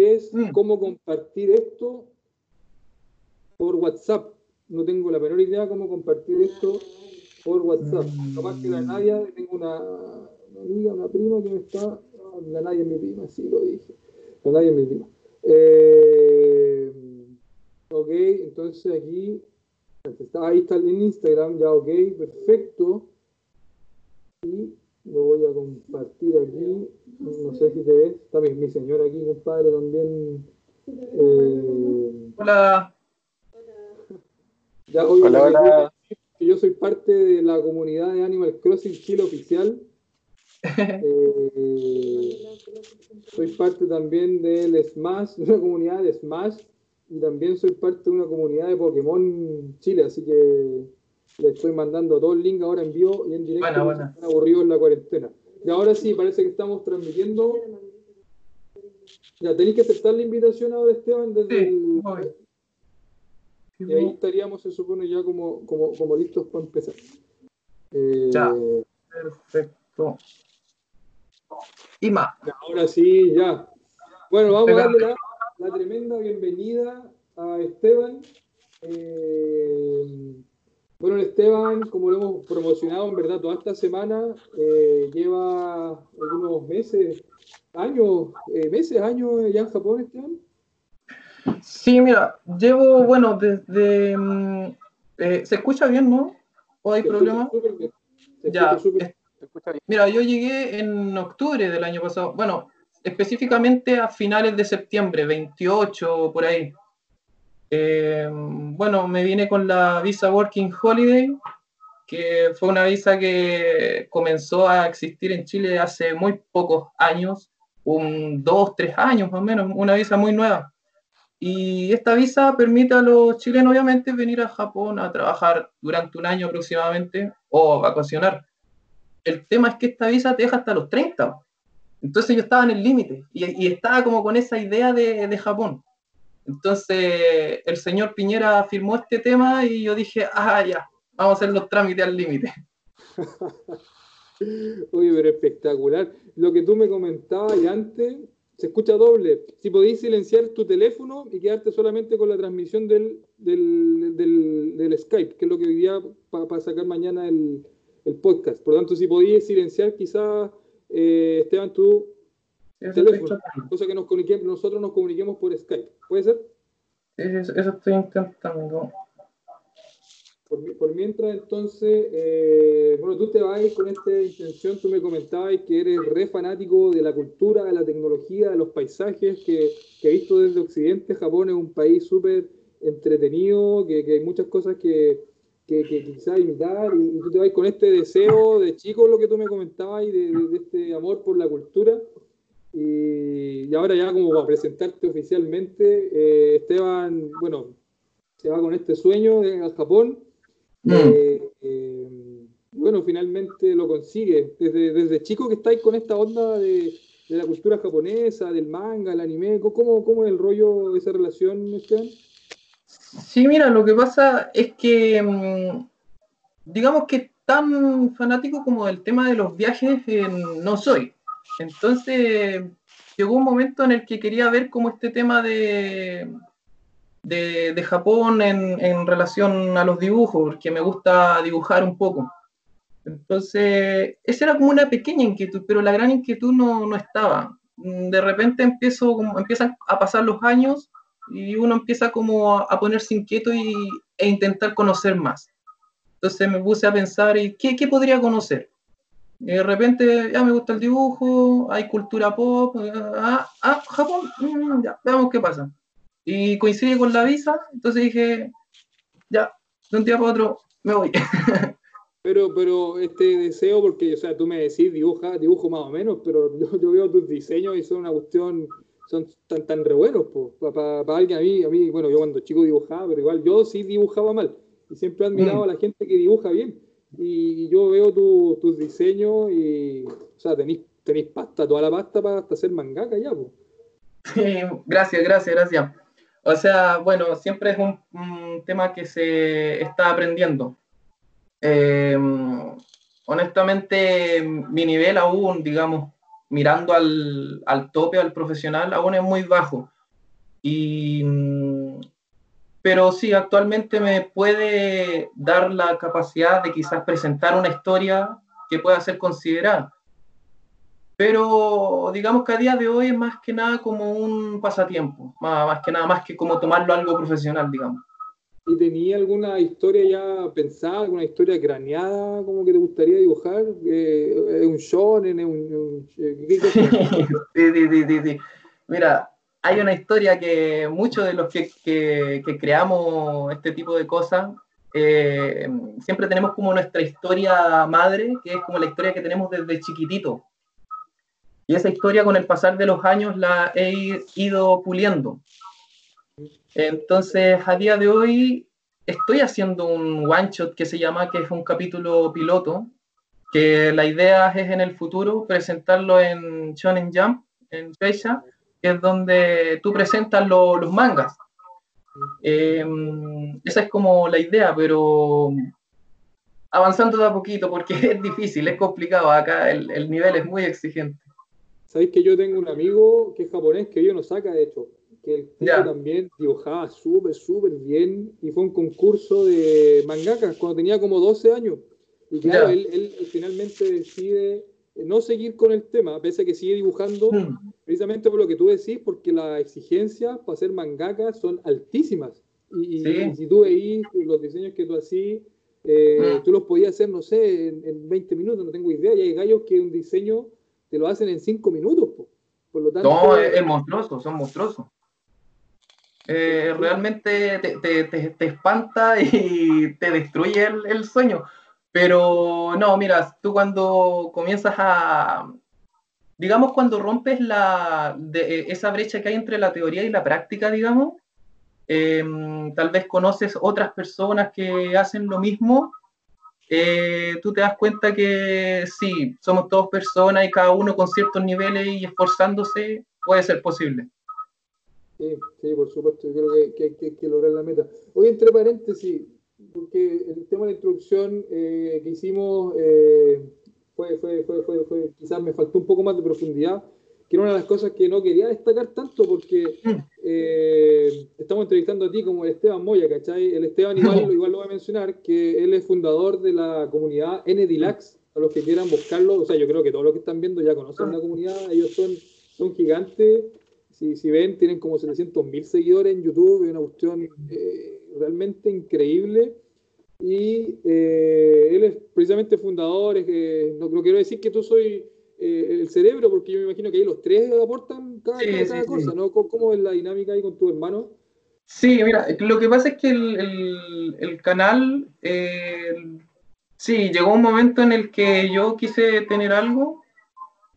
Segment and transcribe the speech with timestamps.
[0.00, 0.50] es mm.
[0.52, 2.06] cómo compartir esto
[3.56, 4.34] por WhatsApp.
[4.68, 6.78] No tengo la menor idea cómo compartir esto
[7.44, 8.06] por WhatsApp.
[8.06, 8.34] Mm.
[8.34, 9.76] Capaz que la Nadia, tengo una,
[10.60, 12.00] amiga, una prima que me está.
[12.48, 13.94] La Nadia es mi prima, sí lo dije.
[14.44, 15.06] La Nadia es mi prima.
[15.42, 16.92] Eh,
[17.90, 19.42] ok, entonces aquí.
[20.34, 23.06] Ahí está en Instagram, ya ok, perfecto.
[24.42, 24.72] Y
[25.04, 26.88] lo voy a compartir aquí.
[27.18, 28.14] No sé si te ves.
[28.14, 30.46] Está mi, mi señora aquí, compadre, también.
[30.86, 32.94] Eh, hola.
[34.86, 35.92] Ya, hola, hola.
[36.40, 39.80] Yo soy parte de la comunidad de Animal Crossing Chile Oficial.
[41.52, 42.58] Eh,
[43.28, 46.58] soy parte también del Smash, de una comunidad de Smash,
[47.08, 50.84] y también soy parte de una comunidad de Pokémon Chile, así que
[51.38, 53.84] le estoy mandando todo el link ahora en vivo y en directo.
[53.84, 55.30] Bueno, Están aburridos en la cuarentena.
[55.64, 57.54] Y ahora sí, parece que estamos transmitiendo.
[59.40, 62.02] Ya, tenéis que aceptar la invitación ahora, Esteban, desde el...
[63.78, 66.94] Y ahí estaríamos, se supone, ya como, como, como listos para empezar.
[67.92, 68.54] Eh, ya,
[69.10, 70.18] perfecto.
[72.00, 72.34] Y más.
[72.60, 73.72] Ahora sí, ya.
[74.30, 75.14] Bueno, vamos a darle
[75.58, 78.20] la, tremenda bienvenida a Esteban.
[78.82, 80.36] Eh,
[81.00, 87.24] bueno, Esteban, como lo hemos promocionado en verdad toda esta semana, eh, lleva algunos meses,
[87.72, 90.38] años, eh, meses, años ya en Japón, Esteban.
[91.62, 94.14] Sí, mira, llevo, bueno, desde...
[94.14, 94.76] Mm,
[95.16, 96.36] eh, ¿Se escucha bien, no?
[96.82, 97.48] ¿O hay problemas?
[98.42, 98.78] Ya.
[99.86, 102.34] Mira, yo llegué en octubre del año pasado.
[102.34, 102.68] Bueno,
[103.02, 106.72] específicamente a finales de septiembre, 28 por ahí.
[107.70, 111.38] Eh, bueno, me vine con la visa Working Holiday,
[112.06, 117.52] que fue una visa que comenzó a existir en Chile hace muy pocos años,
[117.84, 120.72] un dos, tres años más o menos, una visa muy nueva.
[121.38, 126.26] Y esta visa permite a los chilenos, obviamente, venir a Japón a trabajar durante un
[126.26, 128.44] año aproximadamente o vacacionar.
[129.22, 131.38] El tema es que esta visa te deja hasta los 30.
[132.02, 135.38] Entonces yo estaba en el límite y, y, estaba como con esa idea de, de
[135.38, 135.82] Japón.
[136.50, 141.54] Entonces el señor Piñera firmó este tema y yo dije, ah, ya, vamos a hacer
[141.54, 142.52] los trámites al límite.
[144.92, 146.12] Uy, pero espectacular.
[146.36, 148.16] Lo que tú me comentabas y antes,
[148.56, 149.42] se escucha doble.
[149.58, 155.44] Si podéis silenciar tu teléfono y quedarte solamente con la transmisión del, del, Skype, que
[155.44, 156.00] es lo que día
[156.30, 157.64] para sacar mañana el,
[158.22, 158.60] podcast.
[158.64, 160.50] Por lo tanto, si podéis silenciar quizás,
[160.88, 162.08] eh, Esteban, tú
[162.80, 165.90] teléfono, cosa que nos comuniquemos, nosotros nos comuniquemos por Skype.
[166.08, 166.40] ¿Puede ser?
[167.16, 168.90] Eso, estoy intentando.
[170.48, 175.80] Por, mientras, entonces, eh, bueno, tú te vas con esta intención, tú me comentabas que
[175.80, 179.70] eres re fanático de la cultura, de la tecnología, de los paisajes, que,
[180.00, 181.14] que he visto desde Occidente.
[181.14, 182.48] Japón es un país súper
[182.80, 185.20] entretenido, que, que, hay muchas cosas que,
[185.68, 189.38] que, quizás imitar, y, tú te vas con este deseo de chico, lo que tú
[189.38, 192.00] me comentabas, y de, de este amor por la cultura.
[192.72, 197.68] Y, ahora ya como para presentarte oficialmente, eh, Esteban, bueno,
[198.36, 200.18] se va con este sueño al Japón.
[200.82, 200.92] Mm.
[200.92, 204.54] Eh, eh, bueno, finalmente lo consigue.
[204.58, 206.92] Desde, desde chico que estáis con esta onda de,
[207.28, 211.12] de, la cultura japonesa, del manga, el anime, ¿cómo, cómo es el rollo de esa
[211.12, 212.08] relación, Esteban?
[212.86, 215.88] Sí, mira, lo que pasa es que, mm,
[216.64, 220.02] digamos que tan fanático como del tema de los viajes
[220.62, 221.12] no soy.
[221.58, 222.64] Entonces,
[223.16, 226.32] llegó un momento en el que quería ver cómo este tema de,
[227.22, 232.30] de, Japón en, relación a los dibujos, porque me gusta dibujar un poco.
[233.04, 237.56] Entonces, esa era como una pequeña inquietud, pero la gran inquietud no, estaba.
[237.76, 240.90] De repente empiezo, empiezan a pasar los años
[241.32, 243.74] y uno empieza como a, ponerse inquieto y,
[244.18, 245.48] e intentar conocer más.
[246.14, 248.70] Entonces me puse a pensar, ¿y qué, qué podría conocer?
[249.40, 252.76] Y de repente, ya me gusta el dibujo, hay cultura pop,
[253.16, 255.70] ah, ah Japón, mm, ya, veamos qué pasa.
[256.26, 258.52] Y coincide con la visa, entonces dije,
[259.30, 259.50] ya,
[259.90, 261.12] de un día para otro me voy.
[262.22, 266.18] Pero, pero este deseo, porque, o sea, tú me decís dibuja, dibujo más o menos,
[266.22, 268.68] pero yo, yo veo tus diseños y son una cuestión,
[269.08, 270.26] son tan, tan re buenos,
[270.60, 273.84] para alguien, a mí, a mí, bueno, yo cuando chico dibujaba, pero igual yo sí
[273.84, 274.54] dibujaba mal,
[274.90, 275.62] y siempre he admirado mm.
[275.62, 276.78] a la gente que dibuja bien
[277.16, 282.38] y yo veo tus diseños y, o sea, tenéis, tenéis pasta, toda la pasta para
[282.38, 283.48] hasta hacer mangaka ya, pues.
[284.86, 285.90] gracias, gracias, gracias.
[286.42, 287.98] O sea, bueno, siempre es un,
[288.64, 290.76] tema que se está aprendiendo.
[291.60, 292.76] Em,
[293.26, 296.12] honestamente, mi nivel aún, digamos,
[296.48, 299.90] mirando al, al tope, al profesional, aún es muy bajo.
[300.62, 302.00] Y, mm,
[302.82, 308.38] pero sí, actualmente me puede dar la capacidad de quizás presentar una historia
[308.70, 309.92] que pueda ser considerada.
[311.16, 315.66] Pero digamos que a día de hoy es más que nada como un pasatiempo, más,
[315.66, 318.02] más que nada más que como tomarlo algo profesional, digamos.
[318.66, 323.64] ¿Y tenía alguna historia ya pensada, alguna historia craneada como que te gustaría dibujar?
[323.84, 325.40] Eh, ¿Es un shonen?
[325.40, 326.60] ¿Es un, ¿qué,
[327.54, 328.38] sí, sí, sí, sí.
[328.88, 329.30] Mira,
[329.62, 334.50] hay una historia que muchos de los que, que, que creamos este tipo de cosas,
[334.94, 335.68] eh,
[336.00, 340.44] siempre tenemos como nuestra historia madre, que es como la historia que tenemos desde chiquitito.
[341.66, 345.40] Y esa historia con el pasar de los años la he ido puliendo.
[346.74, 348.66] Entonces, a día de hoy
[349.06, 352.86] estoy haciendo un one shot que se llama, que es un capítulo piloto,
[353.52, 358.42] que la idea es en el futuro presentarlo en Shonen Jump, en Fecha,
[358.80, 361.36] que es donde tú presentas los mangas.
[362.42, 365.50] Em, esa es como la idea, pero
[366.70, 369.30] avanzando de a poquito, porque es difícil, es complicado.
[369.30, 371.18] Acá el, el nivel es muy exigente.
[371.86, 374.88] Sabéis que yo tengo un amigo que es japonés que yo no saca, de hecho
[375.22, 380.76] que el tipo también dibujaba súper, súper bien y fue un concurso de mangakas cuando
[380.76, 381.78] tenía como 12 años.
[382.30, 384.64] Y claro, él, finalmente decide
[384.94, 387.72] no seguir con el tema, pese a que sigue dibujando, hmm.
[387.84, 392.42] precisamente por lo que tú decís, porque las exigencias para hacer mangaka son altísimas.
[392.72, 393.02] Y,
[393.34, 395.42] si tú veís los diseños que tú hacís,
[395.84, 396.44] eh, hmm.
[396.44, 399.14] tú los podías hacer, no sé, en, 20 minutos, no tengo idea.
[399.14, 400.46] Y hay gallos que un diseño
[400.88, 402.10] te lo hacen en 5 minutos.
[402.70, 404.86] Por lo tanto, no, es monstruoso, son monstruosos.
[406.32, 411.42] Eh, realmente te, espanta y te destruye el, sueño.
[411.92, 415.52] Pero no, mira, tú cuando comienzas a,
[416.38, 420.70] digamos, cuando rompes la, de, esa brecha que hay entre la teoría y la práctica,
[420.70, 421.14] digamos,
[421.88, 425.92] em, tal vez conoces otras personas que hacen lo mismo,
[426.72, 431.42] eh, tú te das cuenta que sí, somos todos personas y cada uno con ciertos
[431.42, 434.08] niveles y esforzándose puede ser posible.
[435.18, 437.86] Sí, sí, por supuesto, yo creo que, hay que, lograr la meta.
[438.14, 439.22] Hoy, entre paréntesis,
[439.72, 443.40] porque el tema de la introducción eh, que hicimos eh,
[443.94, 446.82] fue, fue, fue, fue, quizás me faltó un poco más de profundidad,
[447.28, 449.80] que era una de las cosas que no quería destacar tanto, porque
[450.22, 453.54] eh, estamos entrevistando a ti como el Esteban Moya, ¿cachai?
[453.54, 457.44] El Esteban igual, igual lo voy a mencionar, que él es fundador de la comunidad
[457.46, 460.40] NDLAX, a los que quieran buscarlo, o sea, yo creo que todos los que están
[460.40, 462.10] viendo ya conocen la comunidad, ellos son,
[462.56, 463.44] son gigantes
[464.16, 469.54] si, ven, tienen como 700 mil seguidores en YouTube, es una cuestión eh, realmente increíble.
[470.22, 473.16] Y eh, él es precisamente fundador,
[473.78, 475.06] no, no, quiero decir que tú soy
[475.38, 479.30] eh, el cerebro, porque yo me imagino que ahí los tres aportan cada, cosa, ¿no?
[479.30, 481.10] ¿Cómo, es la dinámica ahí con tu hermano?
[481.64, 485.08] Sí, mira, lo que pasa es que el, canal,
[486.76, 490.02] sí, llegó un momento en el que yo quise tener algo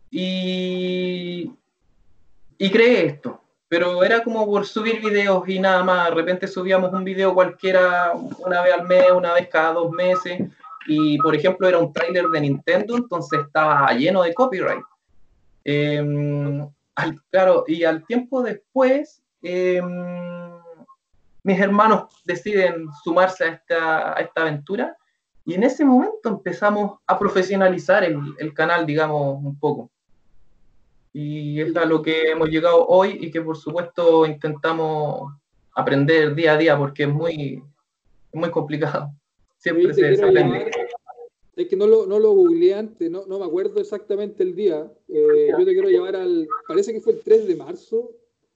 [0.10, 1.52] y,
[2.58, 3.43] y creé esto.
[3.74, 6.10] Pero era como por subir videos y nada más.
[6.10, 10.44] De repente subíamos un video cualquiera una vez al mes, una vez cada dos meses.
[10.86, 14.84] Y por ejemplo, era un tráiler de Nintendo, entonces estaba lleno de copyright.
[15.64, 16.70] Em,
[17.32, 20.52] claro, y al tiempo después, em,
[21.42, 24.96] mis hermanos deciden sumarse a esta, a esta, aventura.
[25.46, 29.90] Y en ese momento empezamos a profesionalizar el, el canal, digamos, un poco.
[31.14, 35.32] Y es a lo que hemos llegado hoy y que por supuesto intentamos
[35.76, 37.64] aprender día a día porque es muy,
[38.34, 39.12] muy complicado.
[39.58, 40.72] Siempre se, aprende.
[41.56, 44.92] Es que no lo, no lo googleé antes, no, no me acuerdo exactamente el día.
[45.08, 46.48] Eh, yo te quiero llevar al.
[46.68, 48.12] Parece que fue el 3 de marzo.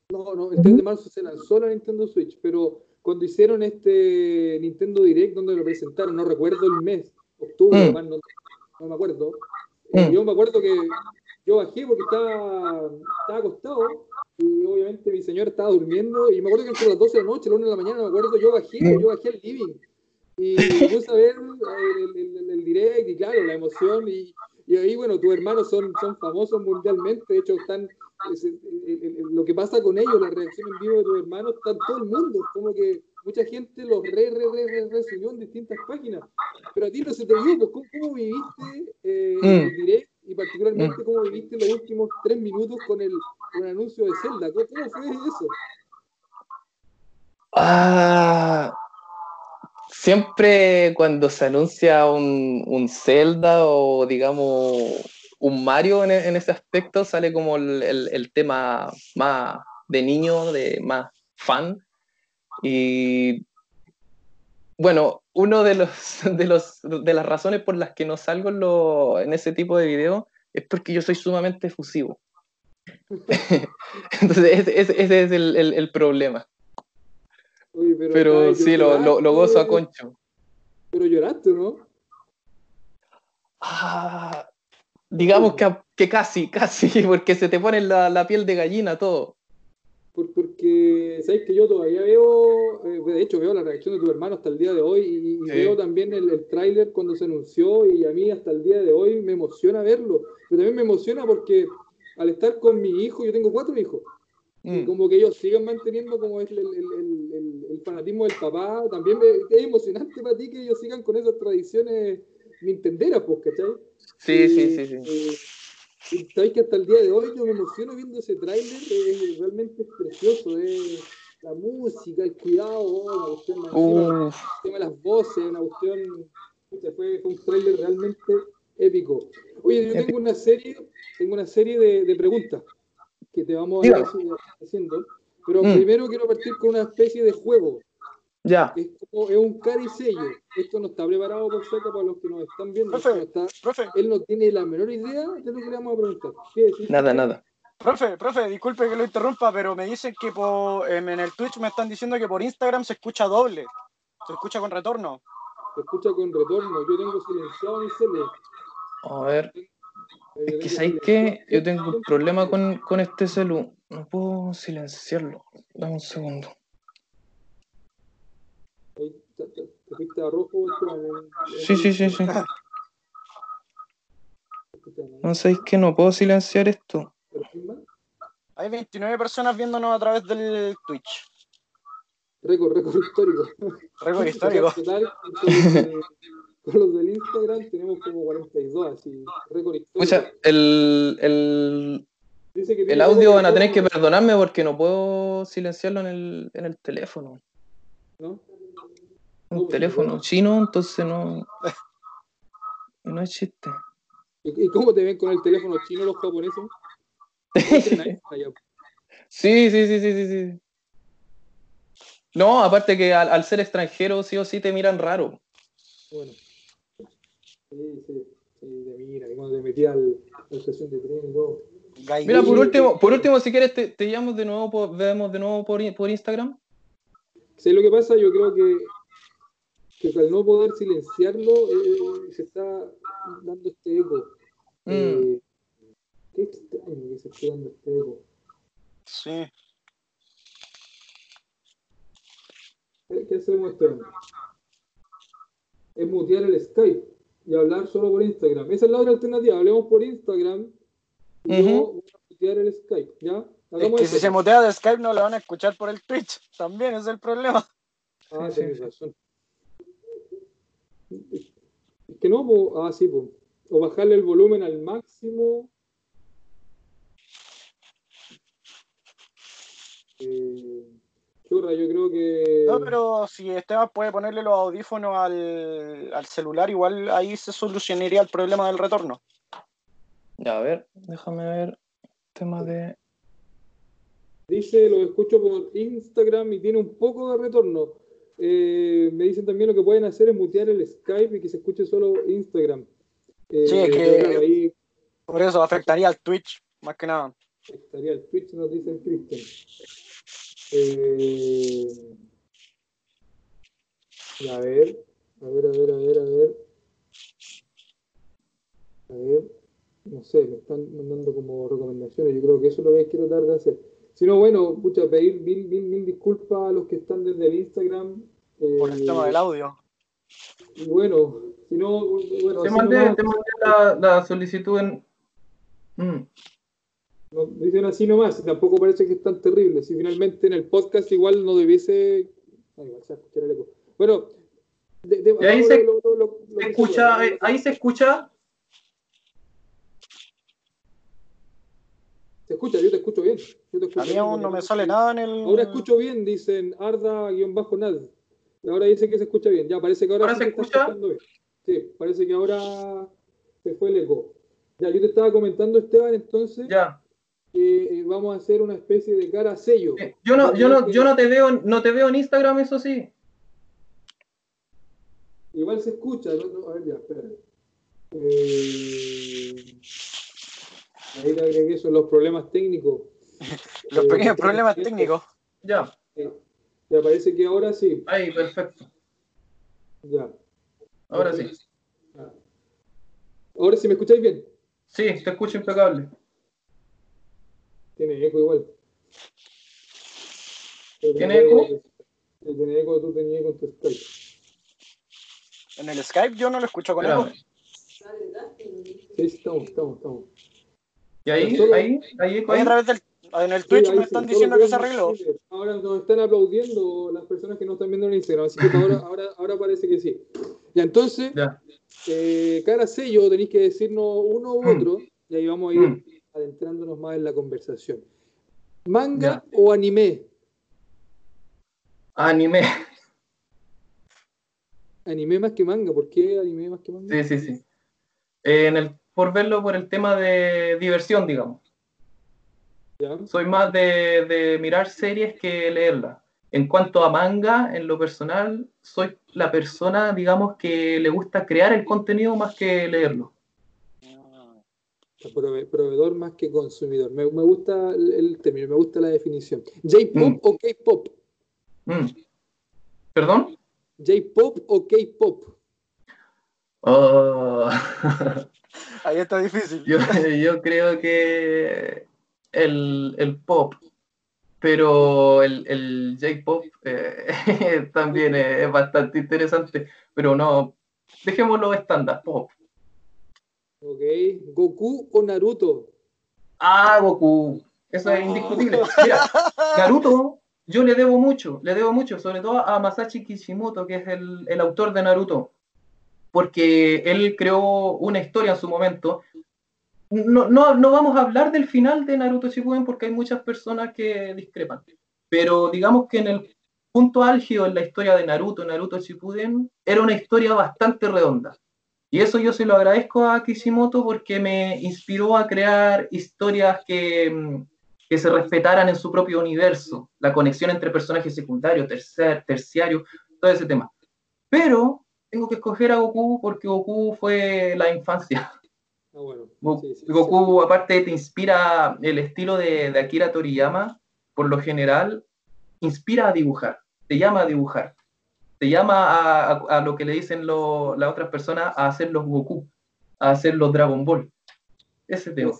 [0.09, 4.57] No, no, el 3 de marzo se lanzó la Nintendo Switch, pero cuando hicieron este
[4.59, 8.09] Nintendo Direct, donde lo presentaron, no recuerdo el mes, octubre, mm.
[8.09, 9.31] no, me acuerdo.
[9.93, 10.11] Mm.
[10.11, 10.75] Yo me acuerdo que
[11.47, 13.79] yo bajé porque estaba, estaba acostado
[14.37, 17.29] y obviamente mi señor estaba durmiendo y me acuerdo que entre las 12 de la
[17.29, 19.73] noche, a las 1 de la mañana, me acuerdo, yo bajé, yo bajé al living
[20.35, 20.55] y
[20.93, 21.35] puse a ver
[22.15, 24.35] el, el, direct y claro, la emoción y,
[24.67, 27.87] y, ahí, bueno, tus hermanos son, son famosos mundialmente, de hecho están,
[29.31, 31.97] lo que pasa con ellos, la reacción en vivo de tus hermanos, está en todo
[31.97, 36.21] el mundo, como que mucha gente los re, re, re, re, subió en distintas páginas,
[36.75, 39.75] pero a ti no se te vio, pues, ¿cómo, cómo viviste eh, el mm.
[39.77, 41.05] direct y particularmente mm.
[41.05, 43.11] cómo viviste los últimos tres minutos con el,
[43.67, 44.51] anuncio de Zelda.
[44.53, 45.47] ¿Cómo, fue eso?
[47.55, 48.73] Ah,
[49.89, 55.01] siempre cuando se anuncia un, un Zelda o digamos
[55.39, 61.77] un Mario en, ese aspecto, sale como el, tema más de niño, de más fan.
[62.63, 63.45] Y
[64.77, 65.89] bueno, uno de los,
[66.23, 70.25] de los de las razones por las que no salgo en, ese tipo de videos
[70.53, 72.19] es porque yo soy sumamente efusivo.
[74.21, 76.47] Entonces, ese, es el, problema.
[78.13, 80.17] pero, sí, lo, lo, gozo a concho.
[80.89, 81.79] Pero lloraste, ¿no?
[83.59, 84.47] Ah,
[85.09, 89.35] digamos que, que, casi, casi, porque se te pone la, la piel de gallina todo.
[91.23, 94.49] ¿Sabes que yo todavía veo, eh, de hecho veo la reacción de tu hermano hasta
[94.49, 98.11] el día de hoy y, veo también el, el tráiler cuando se anunció y a
[98.11, 101.65] mí hasta el día de hoy me emociona verlo, pero también me emociona porque
[102.17, 104.01] al estar con mi hijo, yo tengo cuatro hijos,
[104.63, 104.85] y mm.
[104.85, 109.19] como que ellos sigan manteniendo como es el, el, el, fanatismo del papá, también
[109.49, 112.19] es emocionante para ti que ellos sigan con esas tradiciones
[112.61, 113.73] nintenderas, pues, ¿cachai?
[114.17, 114.95] Sí, sí, sí, sí.
[115.03, 115.56] Y
[115.99, 119.85] sabéis que hasta el día de hoy yo me emociono viendo ese tráiler, es realmente
[119.97, 121.03] precioso, es
[121.41, 124.31] la música, el cuidado, una cuestión el
[124.63, 126.29] tema de las voces, una cuestión,
[126.95, 128.33] fue, fue un tráiler realmente
[128.77, 129.29] épico.
[129.63, 130.77] Oye, yo tengo una serie,
[131.17, 132.63] tengo una serie de, de preguntas
[133.33, 133.95] que te vamos a ir
[134.61, 135.05] haciendo,
[135.45, 135.73] pero mm.
[135.75, 137.79] primero quiero partir con una especie de juego.
[138.47, 138.73] Ya.
[138.75, 140.29] Es, como, es un caricello.
[140.55, 142.91] Esto no está preparado por seca para los que nos están viendo.
[142.91, 143.27] Profe,
[143.61, 143.89] profe.
[143.95, 146.31] Él no tiene la menor idea de lo que le vamos a preguntar.
[146.89, 147.43] Nada, nada.
[147.77, 151.67] Profe, profe, disculpe que lo interrumpa, pero me dicen que por, en el Twitch me
[151.67, 153.65] están diciendo que por Instagram se escucha doble.
[154.25, 155.21] Se escucha con retorno.
[155.75, 156.81] Se escucha con retorno.
[156.89, 158.25] Yo tengo silenciado mi cele.
[159.03, 159.51] A ver.
[160.35, 163.75] Es que sabéis que yo tengo un problema con, con este celu.
[163.89, 165.45] No puedo silenciarlo.
[165.73, 166.49] Dame un segundo.
[169.37, 170.65] ¿Te fuiste a rojo?
[171.65, 172.25] Sí, sí, sí, sí.
[175.21, 177.13] No sabéis que no puedo silenciar esto.
[178.55, 181.27] Hay 29 personas viéndonos a través del Twitch.
[182.41, 183.49] Récord, récord histórico.
[183.99, 184.73] Récord histórico.
[186.63, 190.03] Con los del Instagram tenemos como 42, así, récord histórico.
[190.03, 192.07] Escucha, el, el,
[192.55, 196.77] el audio van a tener que perdonarme porque no puedo silenciarlo en el, en el
[196.77, 197.39] teléfono.
[198.19, 198.39] ¿No?
[199.49, 201.45] Un teléfono chino, entonces no.
[203.03, 203.69] No es chiste.
[204.43, 206.63] ¿Y cómo te ven con el teléfono chino los japoneses?
[209.29, 210.59] sí, sí, sí, sí, sí, sí.
[212.35, 215.39] No, aparte que al, ser extranjero sí o sí te miran raro.
[216.11, 216.31] Bueno.
[217.69, 218.27] Sí, sí,
[218.59, 219.35] sí, te miran.
[219.35, 220.17] Cuando te metí al,
[220.49, 221.63] la estación de tren y todo.
[222.25, 225.39] Mira, por último, por último, si quieres, te, te llamo de nuevo, por, vemos de
[225.39, 226.57] nuevo por, por Instagram.
[227.55, 228.77] Sí, lo que pasa, yo creo que
[229.99, 232.63] que al no poder silenciarlo eh, se está
[233.43, 234.25] dando este eco.
[234.85, 234.91] Mm.
[234.91, 235.41] Eh,
[236.33, 238.19] qué extraño que se esté dando este eco.
[239.05, 239.51] Sí.
[243.27, 243.99] ¿Qué hacemos esto?
[245.95, 247.03] Es mutear el Skype
[247.45, 248.71] y hablar solo por Instagram.
[248.71, 249.57] Esa es la otra alternativa.
[249.57, 250.67] Hablemos por Instagram
[251.45, 253.13] y no mutear el Skype.
[253.21, 253.45] ¿ya?
[253.71, 256.39] Es que si se mutea de Skype no lo van a escuchar por el Twitch.
[256.57, 257.67] También es el problema.
[258.31, 259.15] Ah, tienes razón.
[261.09, 262.45] Es que no,
[262.83, 263.09] ah, sí,
[263.69, 265.69] o bajarle el volumen al máximo.
[270.19, 270.85] Eh,
[271.49, 272.65] yo creo que.
[272.67, 278.21] No, pero si Esteban puede ponerle los audífonos al, al celular, igual ahí se solucionaría
[278.21, 279.21] el problema del retorno.
[280.37, 281.79] Ya, a ver, déjame ver.
[282.33, 282.95] Tema de.
[284.47, 287.93] Dice, lo escucho por Instagram y tiene un poco de retorno.
[288.37, 291.57] Eh, me dicen también lo que pueden hacer es mutear el Skype y que se
[291.57, 292.85] escuche solo Instagram.
[293.49, 294.73] Eh, sí, que
[295.25, 297.33] por eso afectaría al Twitch, más que nada.
[297.63, 299.41] Afectaría al Twitch, nos dice el Cristian.
[300.71, 301.87] Eh,
[304.49, 305.05] a ver,
[305.41, 306.67] a ver, a ver, a ver, a ver.
[309.09, 309.43] A ver,
[310.05, 312.35] no sé, me están mandando como recomendaciones.
[312.35, 313.96] Yo creo que eso es lo que que tratar de hacer.
[314.17, 317.53] Si no, bueno, muchas pedir mil, mil, mil disculpas a los que están desde el
[317.53, 318.23] Instagram.
[318.57, 319.77] Por el tema del audio.
[320.75, 322.03] Y bueno, si no,
[322.41, 322.63] bueno.
[322.63, 325.05] Te mandé, te mandé la, la, solicitud en.
[325.97, 326.25] Mm.
[327.29, 329.83] No, dicen así nomás, y tampoco parece que es tan terrible.
[329.83, 332.27] Si finalmente en el podcast igual no debiese.
[332.75, 333.67] Ay, a escuchar el eco.
[333.99, 334.29] Bueno,
[335.03, 338.31] de, de, ahí se, lo, lo, se escucha, ahí se escucha
[342.47, 343.37] Se escucha, yo te escucho bien.
[343.97, 345.43] a mí aún no me sale nada en el.
[345.43, 348.01] Ahora escucho bien, dicen Arda-Nad.
[348.67, 349.67] Ahora dice que se escucha bien.
[349.67, 350.89] Ya, parece que ahora, se, escucha.
[350.91, 351.17] bien.
[351.65, 353.07] Sí, parece que ahora
[353.63, 354.33] se fue el eco.
[354.79, 356.67] Ya, yo te estaba comentando, Esteban, entonces.
[356.69, 357.01] Ya.
[357.51, 359.95] Que eh, vamos a hacer una especie de cara sello.
[359.97, 362.79] Eh, yo no, yo no, yo no te veo, no te veo en Instagram, eso
[362.79, 363.09] sí.
[365.53, 366.69] Igual se escucha, ¿no?
[366.69, 367.23] a ver, ya, espera.
[368.11, 369.79] Eh,
[371.23, 373.01] ahí te agregué son los problemas técnicos.
[373.91, 375.21] los pequeños problemas técnicos.
[375.63, 375.97] Ya.
[376.89, 378.03] Ya parece que ahora sí.
[378.07, 378.85] Ahí, perfecto.
[380.03, 380.31] Ya.
[381.09, 381.51] Ahora sí.
[383.57, 384.45] Ahora sí me escucháis bien.
[384.87, 386.09] Sí, te escucho impecable.
[387.95, 388.65] Tiene eco igual.
[390.99, 391.81] ¿Tiene eco?
[392.43, 393.99] Tiene eco, tú tenías eco en tu Skype.
[395.77, 397.27] En el Skype yo no lo escucho con eco.
[397.27, 398.03] Sí,
[399.17, 400.23] estamos, estamos, estamos.
[401.27, 401.57] ¿Y ahí?
[401.73, 401.99] ¿Ahí?
[402.19, 402.45] ¿Ahí?
[402.47, 403.45] Ahí?
[403.45, 405.13] en el Twitch me están diciendo que se arregló.
[405.49, 408.95] Ahora nos están aplaudiendo las personas que no están viendo en Instagram, así que ahora,
[408.99, 410.21] ahora, ahora parece que sí.
[410.73, 411.61] Ya, entonces, ya.
[412.07, 414.67] Eh, cada sello tenéis que decirnos uno u mm.
[414.67, 416.03] otro, y ahí vamos a ir mm.
[416.33, 417.99] adentrándonos más en la conversación.
[418.85, 420.23] ¿Manga o anime?
[422.15, 422.61] Anime.
[425.03, 427.21] Anime más que manga, ¿por qué anime más que manga?
[427.21, 427.63] Sí, sí, sí.
[428.45, 431.59] Eh, en el, por verlo por el tema de diversión, digamos.
[433.25, 436.19] Soy más de, de mirar series que leerlas.
[436.51, 441.73] En cuanto a manga, en lo personal, soy la persona, digamos, que le gusta crear
[441.73, 443.33] el contenido más que leerlo.
[445.33, 447.09] proveedor más que consumidor.
[447.09, 449.63] Me, gusta el término, me gusta la definición.
[449.81, 450.39] ¿J-pop mm.
[450.43, 451.07] o K-pop?
[451.85, 452.05] Mm.
[453.13, 453.57] ¿Perdón?
[453.97, 455.43] ¿J-pop o K-pop?
[456.81, 457.67] Oh.
[459.03, 459.83] Ahí está difícil.
[460.41, 462.07] Yo, creo que
[462.51, 463.73] el, el pop
[464.59, 470.73] pero el, el J-Pop eh, también es, bastante interesante, pero no,
[471.23, 472.49] dejémoslo estándar, pop.
[473.79, 474.01] Ok,
[474.53, 475.87] ¿Goku o Naruto?
[476.59, 478.79] Ah, Goku, eso es indiscutible.
[479.03, 479.29] Mira,
[479.77, 484.07] Naruto, yo le debo mucho, le debo mucho, sobre todo a Masashi Kishimoto, que es
[484.07, 485.51] el, el autor de Naruto,
[486.31, 489.23] porque él creó una historia en su momento
[490.09, 493.93] no, no, no, vamos a hablar del final de Naruto Shippuden porque hay muchas personas
[493.93, 494.81] que discrepan.
[495.29, 496.55] Pero digamos que en el
[496.91, 501.55] punto álgido en la historia de Naruto, Naruto Shippuden, era una historia bastante redonda.
[502.09, 507.65] Y eso yo se lo agradezco a Kishimoto porque me inspiró a crear historias que,
[508.09, 511.89] que se respetaran en su propio universo, la conexión entre personajes secundarios,
[512.45, 513.03] terciarios,
[513.41, 513.91] todo ese tema.
[514.49, 518.51] Pero tengo que escoger a Goku porque Goku fue la infancia.
[519.13, 523.99] Ah, Goku, aparte, te inspira el estilo de, Akira Toriyama,
[524.33, 525.25] por lo general,
[525.79, 527.95] inspira a dibujar, te llama a dibujar,
[528.59, 532.67] te llama a, lo que le dicen las otras personas a hacer los Goku,
[533.19, 534.31] a hacer los Dragon Ball.
[535.07, 535.51] Ese tema.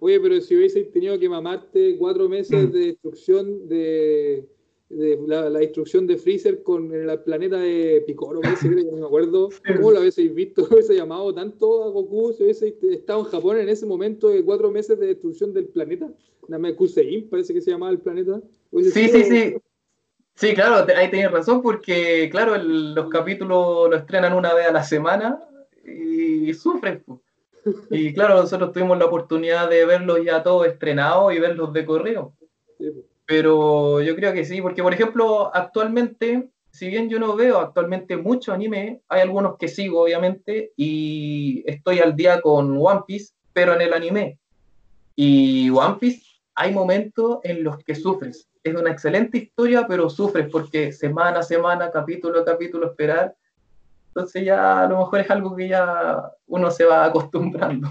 [0.00, 2.72] Oye, pero si hubieseis tenido que mamarte cuatro meses mm.
[2.72, 4.46] de destrucción de,
[4.88, 9.98] de la, instrucción de Freezer con el planeta de Picoro, no me acuerdo cómo lo
[9.98, 14.28] habéis visto, hubiese llamado tanto a Goku si hubiese estado en Japón en ese momento
[14.28, 16.08] de cuatro meses de destrucción del planeta.
[16.48, 18.40] Namekusein parece que se llamaba el planeta.
[18.92, 19.56] Sí, sí, sí.
[20.36, 24.84] Sí, claro, ahí tenías razón, porque claro, los capítulos lo estrenan una vez a la
[24.84, 25.40] semana
[25.82, 27.02] y sufren.
[27.90, 32.34] Y claro, nosotros tuvimos la oportunidad de verlos ya todos estrenados y verlos de correo.
[32.78, 32.92] Sí,
[33.26, 38.16] pero yo creo que sí, porque por ejemplo, actualmente, si bien yo no veo actualmente
[38.16, 43.74] mucho anime, hay algunos que sigo, obviamente, y estoy al día con One Piece, pero
[43.74, 44.38] en el anime.
[45.16, 46.22] Y One Piece,
[46.54, 48.48] hay momentos en los que sufres.
[48.62, 53.34] Es una excelente historia, pero sufres porque semana a semana, capítulo a capítulo, esperar.
[54.08, 57.88] Entonces ya a lo mejor es algo que ya uno se va acostumbrando.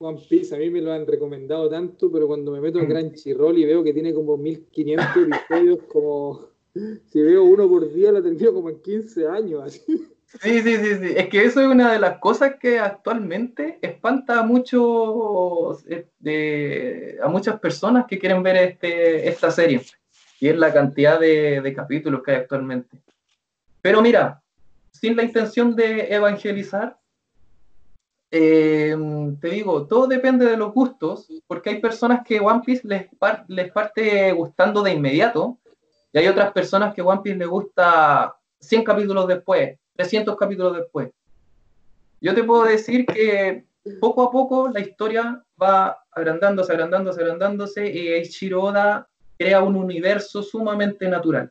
[0.00, 3.12] One Piece, a mí me lo han recomendado tanto, pero cuando me meto en Gran
[3.14, 6.46] Chirrol y veo que tiene como 1500 episodios, como
[7.10, 9.62] si veo uno por día, lo termino como en 15 años.
[9.64, 10.08] Así.
[10.40, 11.14] Sí, sí, sí, sí.
[11.16, 17.28] Es que eso es una de las cosas que actualmente espanta a muchos, eh, a
[17.28, 19.80] muchas personas que quieren ver este, esta serie.
[20.38, 23.02] Y es la cantidad de, de capítulos que hay actualmente.
[23.80, 24.42] Pero mira,
[24.92, 26.97] sin la intención de evangelizar,
[28.30, 28.96] eh,
[29.40, 33.06] te digo, todo depende de los gustos, porque hay personas que One Piece les,
[33.48, 35.58] les parte gustando de inmediato,
[36.12, 41.10] y hay otras personas que One Piece les gusta 100 capítulos después, 300 capítulos después.
[42.20, 43.64] Yo te puedo decir que
[44.00, 50.42] poco a poco la historia va agrandándose, agrandándose, agrandándose, y Eiichiro Oda crea un universo
[50.42, 51.50] sumamente natural.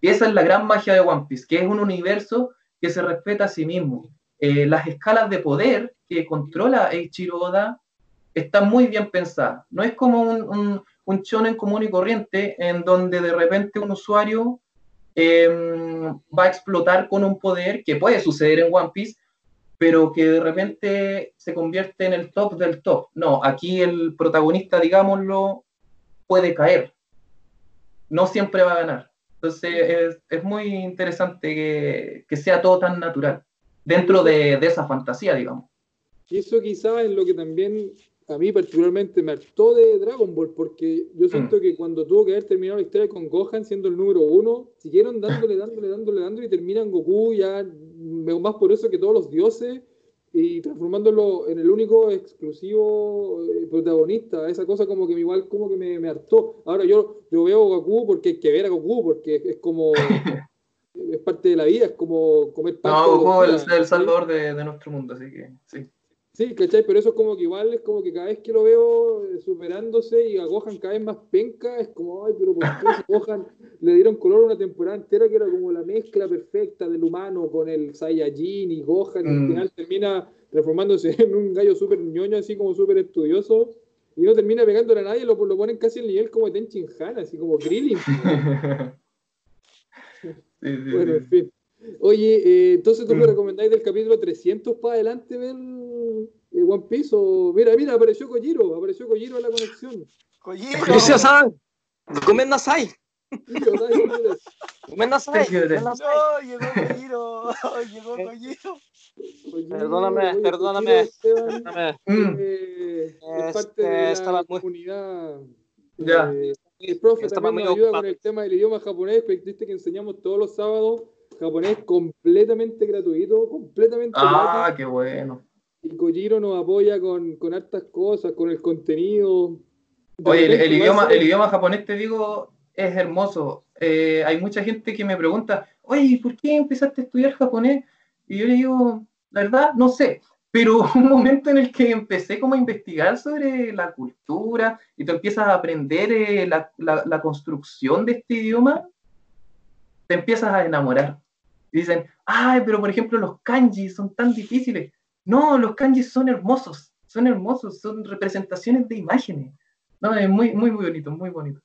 [0.00, 3.00] Y esa es la gran magia de One Piece, que es un universo que se
[3.00, 4.10] respeta a sí mismo.
[4.38, 7.80] Eh, las escalas de poder que controla Eiichiro Oda
[8.34, 9.66] está muy bien pensada.
[9.70, 13.90] No es como un, un, un shonen común y corriente en donde de repente un
[13.90, 14.60] usuario
[15.14, 19.16] em, va a explotar con un poder que puede suceder en One Piece,
[19.78, 23.08] pero que de repente se convierte en el top del top.
[23.14, 25.64] No, aquí el protagonista, digámoslo,
[26.26, 26.94] puede caer.
[28.08, 29.10] No siempre va a ganar.
[29.34, 33.44] Entonces es, muy interesante que, sea todo tan natural
[33.84, 35.66] dentro de, de esa fantasía, digamos.
[36.34, 37.92] Y eso quizás es lo que también
[38.26, 41.60] a mí particularmente me hartó de Dragon Ball, porque yo siento mm.
[41.60, 45.20] que cuando tuvo que haber terminado la historia con Gohan siendo el número uno, siguieron
[45.20, 47.64] dándole, dándole, dándole, dándole y terminan Goku ya
[48.40, 49.80] más por eso que todos los dioses
[50.32, 54.48] y transformándolo en el único exclusivo eh, protagonista.
[54.48, 56.64] Esa cosa como que igual como que me, me hartó.
[56.64, 59.92] Ahora yo, yo veo a Goku porque hay que ver a Goku, porque es como...
[60.94, 62.92] es parte de la vida, es como comer pan.
[62.92, 65.86] No, Goku es el, salvador de, de, nuestro mundo, así que sí.
[66.34, 66.84] Sí, ¿cachai?
[66.84, 69.38] Pero eso es como que igual es como que cada vez que lo veo eh,
[69.38, 72.68] superándose y a Gohan cada vez más penca, es como, ay, pero ¿por qué
[73.08, 73.46] Gohan
[73.80, 77.68] le dieron color una temporada entera que era como la mezcla perfecta del humano con
[77.68, 79.48] el Saiyajin y Gohan, y al mm.
[79.48, 83.70] final termina transformándose en un gallo súper ñoño, así como súper estudioso,
[84.16, 86.88] y no termina pegándole a nadie, lo, lo ponen casi el nivel como de Tenchin
[86.98, 87.98] Han, así como Krillin.
[90.60, 91.53] bueno, en fin.
[92.00, 93.28] Oye, eh, entonces tú me mm.
[93.28, 97.52] recomendáis del capítulo 300 para adelante ver eh, One Piece o...
[97.54, 100.06] Mira, mira, apareció Kojiro, apareció Kojiro en la conexión.
[100.40, 100.78] Kojiro.
[100.80, 101.54] Kojiro-san,
[102.26, 102.90] gomennasai.
[104.88, 105.46] Gomennasai.
[105.50, 107.50] No, llegó Kojiro,
[107.92, 108.78] llegó Kojiro.
[109.68, 111.08] Perdóname, perdóname.
[111.22, 111.96] perdóname.
[112.06, 115.40] Eh, es parte de la estaba comunidad.
[115.98, 116.32] Ya.
[116.32, 120.20] Eh, el profe también nos ayuda con el tema del idioma japonés, viste que enseñamos
[120.20, 121.02] todos los sábados
[121.38, 125.42] japonés completamente gratuito, completamente Ah, qué bueno.
[125.82, 129.58] Y Kojiro nos apoya con, con hartas cosas, con el contenido.
[130.24, 133.64] Oye, el, idioma, el idioma japonés, te digo, es hermoso.
[133.78, 137.84] Eh, hay mucha gente que me pregunta, oye, ¿por qué empezaste a estudiar japonés?
[138.26, 140.22] Y yo le digo, la verdad, no sé.
[140.50, 145.12] Pero un momento en el que empecé como a investigar sobre la cultura y tú
[145.12, 148.88] empiezas a aprender eh, la, la construcción de este idioma,
[150.06, 151.18] te empiezas a enamorar.
[151.74, 154.92] Y dicen, ay, pero por ejemplo los kanji son tan difíciles.
[155.24, 159.52] No, los kanjis son hermosos, son hermosos, son representaciones de imágenes.
[160.00, 161.60] No, es muy, muy, muy bonito, muy bonito.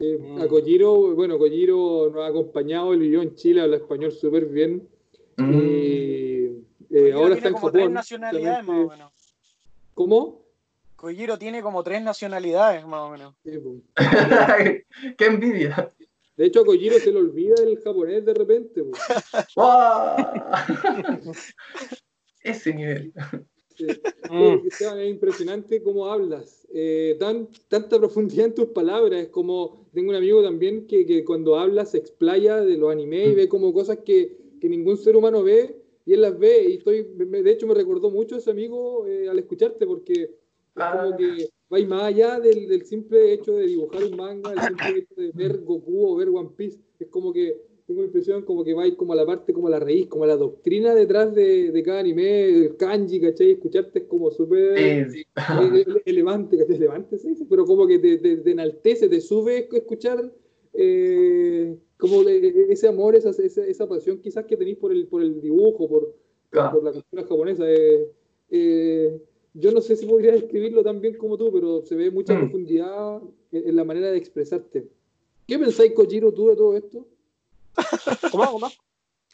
[0.00, 4.46] Eh, a Kojiro, bueno, Kojiro nos ha acompañado, él vivió en Chile, habla español súper
[4.46, 4.88] bien.
[5.36, 5.54] Mm.
[5.54, 9.12] Y eh, ahora está en como Tres nacionalidades más o menos.
[9.94, 10.42] ¿Cómo?
[10.96, 13.34] Kojiro tiene como tres nacionalidades más o menos.
[15.16, 15.92] Qué envidia.
[16.36, 18.82] De hecho, a Kojiro se le olvida el japonés de repente.
[22.42, 23.12] Ese nivel.
[24.30, 24.66] Mm.
[24.66, 26.66] Es impresionante cómo hablas.
[26.72, 29.20] Eh, tan, tanta profundidad en tus palabras.
[29.20, 33.32] Es como, tengo un amigo también que, que cuando habla se explaya de los animes
[33.32, 36.70] y ve como cosas que, que, ningún ser humano ve y él las ve.
[36.70, 40.30] Y estoy, de hecho, me recordó mucho a ese amigo eh, al escucharte porque es
[40.74, 41.16] como ah.
[41.16, 45.14] que va más allá del, del, simple hecho de dibujar un manga, el simple hecho
[45.16, 46.78] de ver Goku o ver One Piece.
[46.98, 49.52] Es como que tengo la impresión como que va a ir como a la parte,
[49.52, 53.20] como a la raíz, como a la doctrina detrás de, de cada anime, el kanji,
[53.20, 53.52] ¿cachai?
[53.52, 54.76] Escucharte es como súper
[56.04, 56.76] elevante, ¿cachai?
[56.76, 60.32] Elevante, sí, pero como que te, te, enaltece, te sube escuchar
[60.72, 65.40] eh, como ese amor, esa, esa, esa, pasión quizás que tenéis por el, por el
[65.40, 66.14] dibujo, por,
[66.50, 67.70] por, la cultura japonesa.
[67.70, 68.10] Eh,
[68.50, 69.20] eh,
[69.58, 72.38] yo no sé si podría describirlo tan bien como tú, pero se ve mucha mm.
[72.40, 74.86] profundidad en, en, la manera de expresarte.
[75.46, 77.06] ¿Qué pensáis, Kojiro, tú de todo esto?
[78.32, 78.68] ¿Cómo,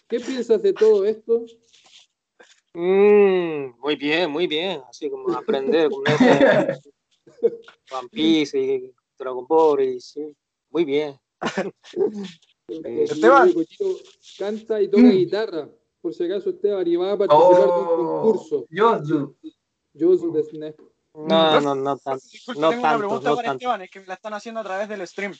[0.08, 1.44] ¿Qué piensas de todo esto?
[2.74, 4.80] Mm, muy bien, muy bien.
[4.88, 6.78] Así como aprender con ese
[7.90, 10.36] One Piece y Dragon Ball y sí,
[10.70, 11.16] muy bien.
[12.68, 13.52] Esteban
[14.38, 15.10] canta y toca mm.
[15.10, 15.68] guitarra.
[16.00, 18.66] Por si acaso Esteban y va a participar de un oh, concurso.
[18.70, 19.36] Yosu.
[19.42, 19.61] Yosu
[19.92, 20.74] de Snap.
[21.14, 22.24] No, no, no, tanto.
[22.56, 25.06] no tengo una pregunta para Esteban, es que me la están haciendo a través del
[25.06, 25.34] stream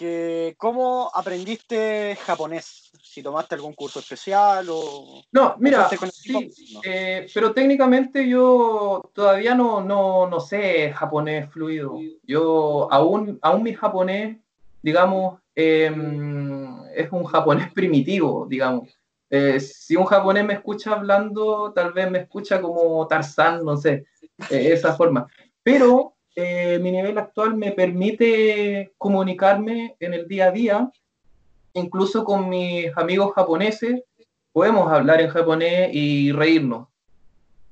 [0.00, 5.22] que cómo aprendiste japonés, si tomaste algún curso especial o...
[5.30, 6.50] No, mira, sí,
[6.82, 11.98] eh, pero técnicamente yo todavía no, no, no, sé japonés fluido.
[12.22, 14.38] Yo aún, aún mi japonés,
[14.82, 18.88] digamos, em, es un japonés primitivo, digamos.
[19.30, 24.04] Eh, si un japonés me escucha hablando, tal vez me escucha como Tarzán, no sé,
[24.50, 25.26] eh, esa forma.
[25.62, 30.90] Pero eh, mi nivel actual me permite comunicarme en el día a día,
[31.74, 34.02] incluso con mis amigos japoneses,
[34.52, 36.88] podemos hablar en japonés y reírnos.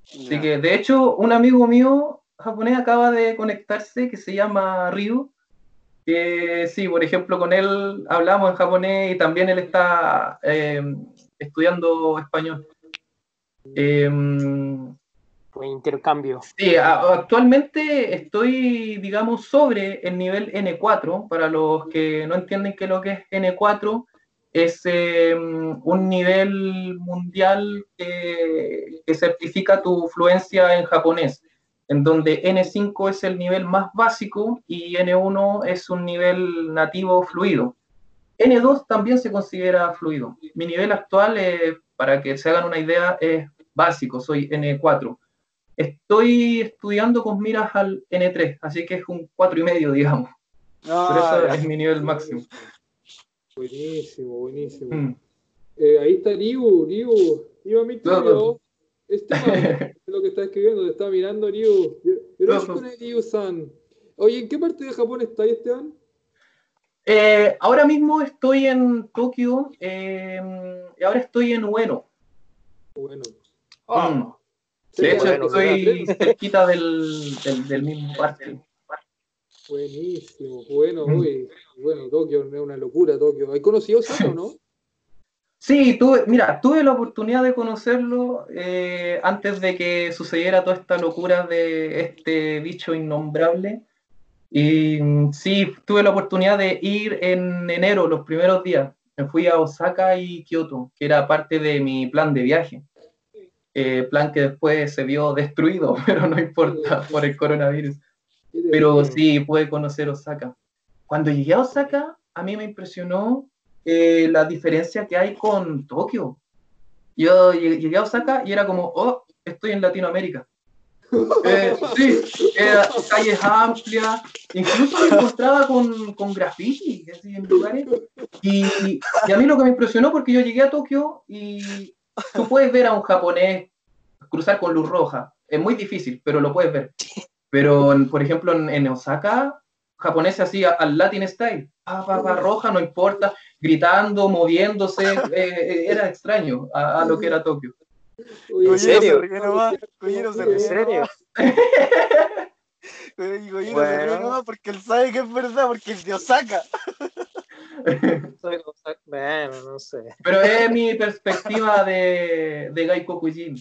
[0.05, 5.31] Así que, de hecho, un amigo mío japonés acaba de conectarse que se llama Ryu.
[6.07, 10.83] Que sí, por ejemplo, con él hablamos en japonés y también él está eh,
[11.39, 12.67] estudiando español.
[13.75, 14.09] Eh,
[15.67, 16.41] intercambio.
[16.57, 21.29] Sí, actualmente estoy, digamos, sobre el nivel N4.
[21.29, 24.07] Para los que no entienden qué es lo que es N4,
[24.53, 31.43] es em, un nivel mundial que, certifica tu fluencia en japonés,
[31.89, 37.75] en donde N5 es el nivel más básico y N1 es un nivel nativo fluido.
[38.39, 40.39] N2 también se considera fluido.
[40.55, 41.37] Mi nivel actual,
[41.97, 45.19] para que se hagan una idea, es básico, soy N4.
[45.77, 50.31] Estoy estudiando con miras al N3, así que es un 4 y medio, digamos.
[50.89, 52.43] Ah, Pero eso es mi nivel máximo.
[53.57, 54.95] Buenísimo, buenísimo.
[54.95, 55.17] Mm.
[55.77, 58.61] Eh, ahí está Liu, Liu, Liu mi tío.
[59.09, 59.23] Es
[60.07, 61.99] lo que está escribiendo, te está mirando Liu.
[62.39, 63.73] Liu-san.
[64.17, 65.95] Oye, ¿en qué parte de Japón está Esteban?
[67.11, 70.39] Eh, ahora mismo estoy en Tokio, eh,
[71.03, 72.05] ahora estoy en Ueno.
[72.95, 73.23] Bueno.
[73.87, 75.01] Mm.
[75.01, 77.35] de hecho, estoy cerquita del,
[77.67, 78.61] del, mismo parque.
[79.71, 81.83] Buenísimo, bueno, mm.
[81.83, 83.55] bueno, Tokio es una locura, Tokio.
[83.55, 84.53] ¿Has conocido Osaka o no?
[85.57, 90.99] Sí, tuve, mira, tuve la oportunidad de conocerlo eh, antes de que sucediera toda esta
[90.99, 93.88] locura de este bicho innombrable.
[94.51, 98.93] Y mm, sí, tuve la oportunidad de ir en enero, los primeros días.
[99.17, 102.83] Me fui a Osaka y Kioto, que era parte de mi plan de viaje.
[103.75, 107.97] Eh, plan que después se vio destruido, pero no importa por el coronavirus.
[108.71, 110.57] Pero sí, pude conocer Osaka.
[111.07, 113.49] Cuando llegué a Osaka, a mí me impresionó
[113.85, 116.39] eh, la diferencia que hay con Tokio.
[117.17, 120.47] Yo llegué a Osaka y era como, oh, estoy en Latinoamérica.
[121.45, 122.21] Eh, sí,
[123.09, 124.21] calles amplias,
[124.53, 127.87] incluso me encontraba con, con graffiti en lugares.
[128.43, 131.95] Y, y, a mí lo que me impresionó porque yo llegué a Tokio y
[132.35, 133.71] tú puedes ver a un japonés
[134.29, 135.33] cruzar con luz roja.
[135.47, 136.93] Es muy difícil, pero lo puedes ver.
[137.51, 139.61] Pero, por ejemplo, en, Osaka,
[139.97, 146.69] japonés así al Latin style, pa, roja, no importa, gritando, moviéndose, eh, eh, era extraño
[146.75, 147.75] a, lo que era Tokio.
[148.49, 149.23] ¿En serio?
[149.23, 151.07] ¿En serio?
[153.73, 154.43] bueno.
[154.45, 156.63] porque él sabe que es verdad, porque es de Osaka.
[159.07, 159.99] bueno, no sé.
[160.23, 163.57] Pero es mi perspectiva de, de Gai Kokujin.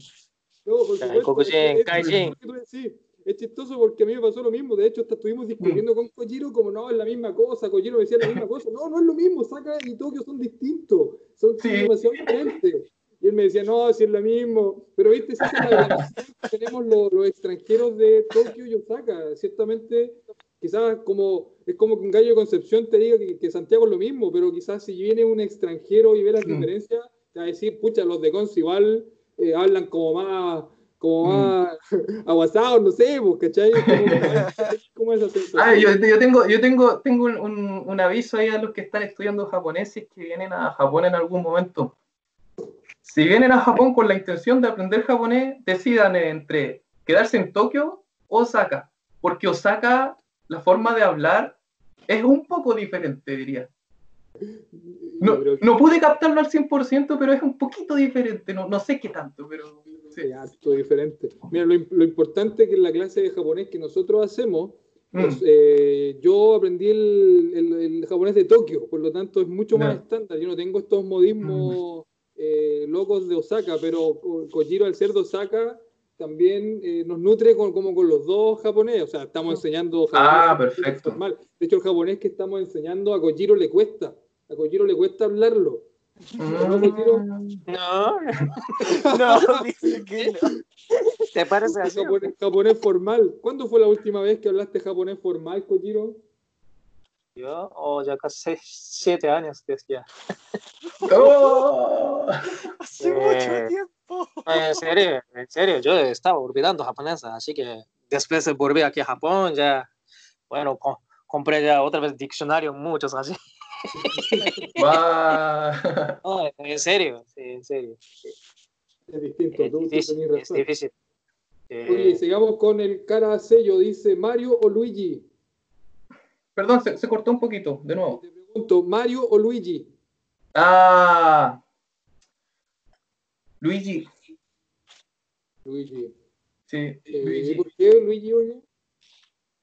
[0.66, 1.54] No, por supuesto.
[1.86, 2.34] Kaijin.
[2.66, 4.76] Sí, es chistoso porque a mí me pasó lo mismo.
[4.76, 7.70] De hecho, hasta estuvimos discutiendo con Kojiro como no, es la misma cosa.
[7.70, 8.70] Kojiro decía la misma cosa.
[8.72, 9.44] No, no es lo mismo.
[9.44, 11.18] Saca y Tokio son distintos.
[11.36, 12.92] Son demasiado diferentes.
[13.20, 14.86] Y él me decía, no, si es lo mismo.
[14.96, 15.42] Pero viste, si
[16.52, 19.36] tenemos los, los, extranjeros de Tokio y Osaka.
[19.36, 20.14] Ciertamente,
[20.60, 23.98] quizás como es como que un gallo de Concepción te diga que, Santiago es lo
[23.98, 27.02] mismo, pero quizás si viene un extranjero y ve las diferencias,
[27.34, 29.06] te va a decir, pucha, los de Conce igual
[29.38, 30.64] eh, hablan como más,
[30.98, 31.38] como mm.
[31.38, 31.78] más
[32.26, 33.72] aguasados, no sé, pues, ¿cachai?
[34.94, 38.62] ¿Cómo es esa ah, yo, yo, tengo, yo tengo, tengo un, un, aviso ahí a
[38.62, 41.98] los que están estudiando japonés y que vienen a Japón en algún momento.
[43.14, 48.04] Si vienen a Japón con la intención de aprender japonés, decidan entre quedarse en Tokio
[48.28, 48.92] o Osaka,
[49.22, 50.18] porque Osaka,
[50.50, 51.58] la forma de hablar
[52.08, 53.70] es un poco diferente, diría.
[55.20, 58.54] No, no, pude captarlo al 100%, pero es un poquito diferente.
[58.54, 59.84] No, no sé qué tanto, pero.
[60.10, 60.24] Sí,
[60.76, 61.30] diferente.
[61.50, 64.72] Mira, lo, lo, importante que en la clase de japonés que nosotros hacemos,
[65.12, 65.26] mm.
[65.44, 70.38] eh, yo aprendí el, el, japonés de Tokio, por lo tanto es mucho más estándar.
[70.40, 72.17] Yo no tengo estos modismos mm.
[72.38, 74.20] Eh, locos de Osaka, pero
[74.52, 75.80] Kojiro al ser de Osaka
[76.18, 79.04] también eh, nos nutre con, como con los dos japoneses.
[79.04, 80.30] O sea, estamos enseñando japonés.
[80.32, 81.16] Ah, perfecto.
[81.60, 84.16] De hecho, el japonés que estamos enseñando a Kojiro le cuesta.
[84.50, 85.84] A Kojiro le cuesta hablarlo.
[86.36, 86.78] ¿No,
[87.68, 90.50] No, no, dice que no.
[91.34, 92.00] ¿Te parece así?
[92.00, 93.36] Japonés, japonés, formal.
[93.42, 96.16] ¿Cuándo fue la última vez que hablaste japonés formal, Kojiro?
[97.38, 100.04] Yo, oh, ya casi siete años ya.
[101.12, 102.26] ¡Oh!
[102.80, 104.28] Hace mucho eh, tiempo.
[104.48, 109.54] En serio, en serio, yo estaba olvidando japonesa, así que después volví aquí a Japón,
[109.54, 109.88] ya,
[110.50, 110.80] bueno,
[111.28, 113.36] compré ya otra vez diccionario, muchos así.
[116.58, 117.98] en serio, sí, en serio.
[119.08, 120.92] Es distinto, es difícil, Es difícil.
[121.70, 125.24] Oye, sigamos con el cara sello, dice Mario o Luigi.
[126.58, 128.20] Perdón, se, cortó un poquito, de nuevo.
[128.20, 129.88] Te pregunto, ¿Mario o Luigi?
[130.56, 131.64] Ah,
[133.60, 134.10] Luigi.
[135.64, 136.16] Luigi.
[136.66, 137.54] Sí, Eh, Luigi.
[137.54, 138.56] ¿Por qué Luigi, oye?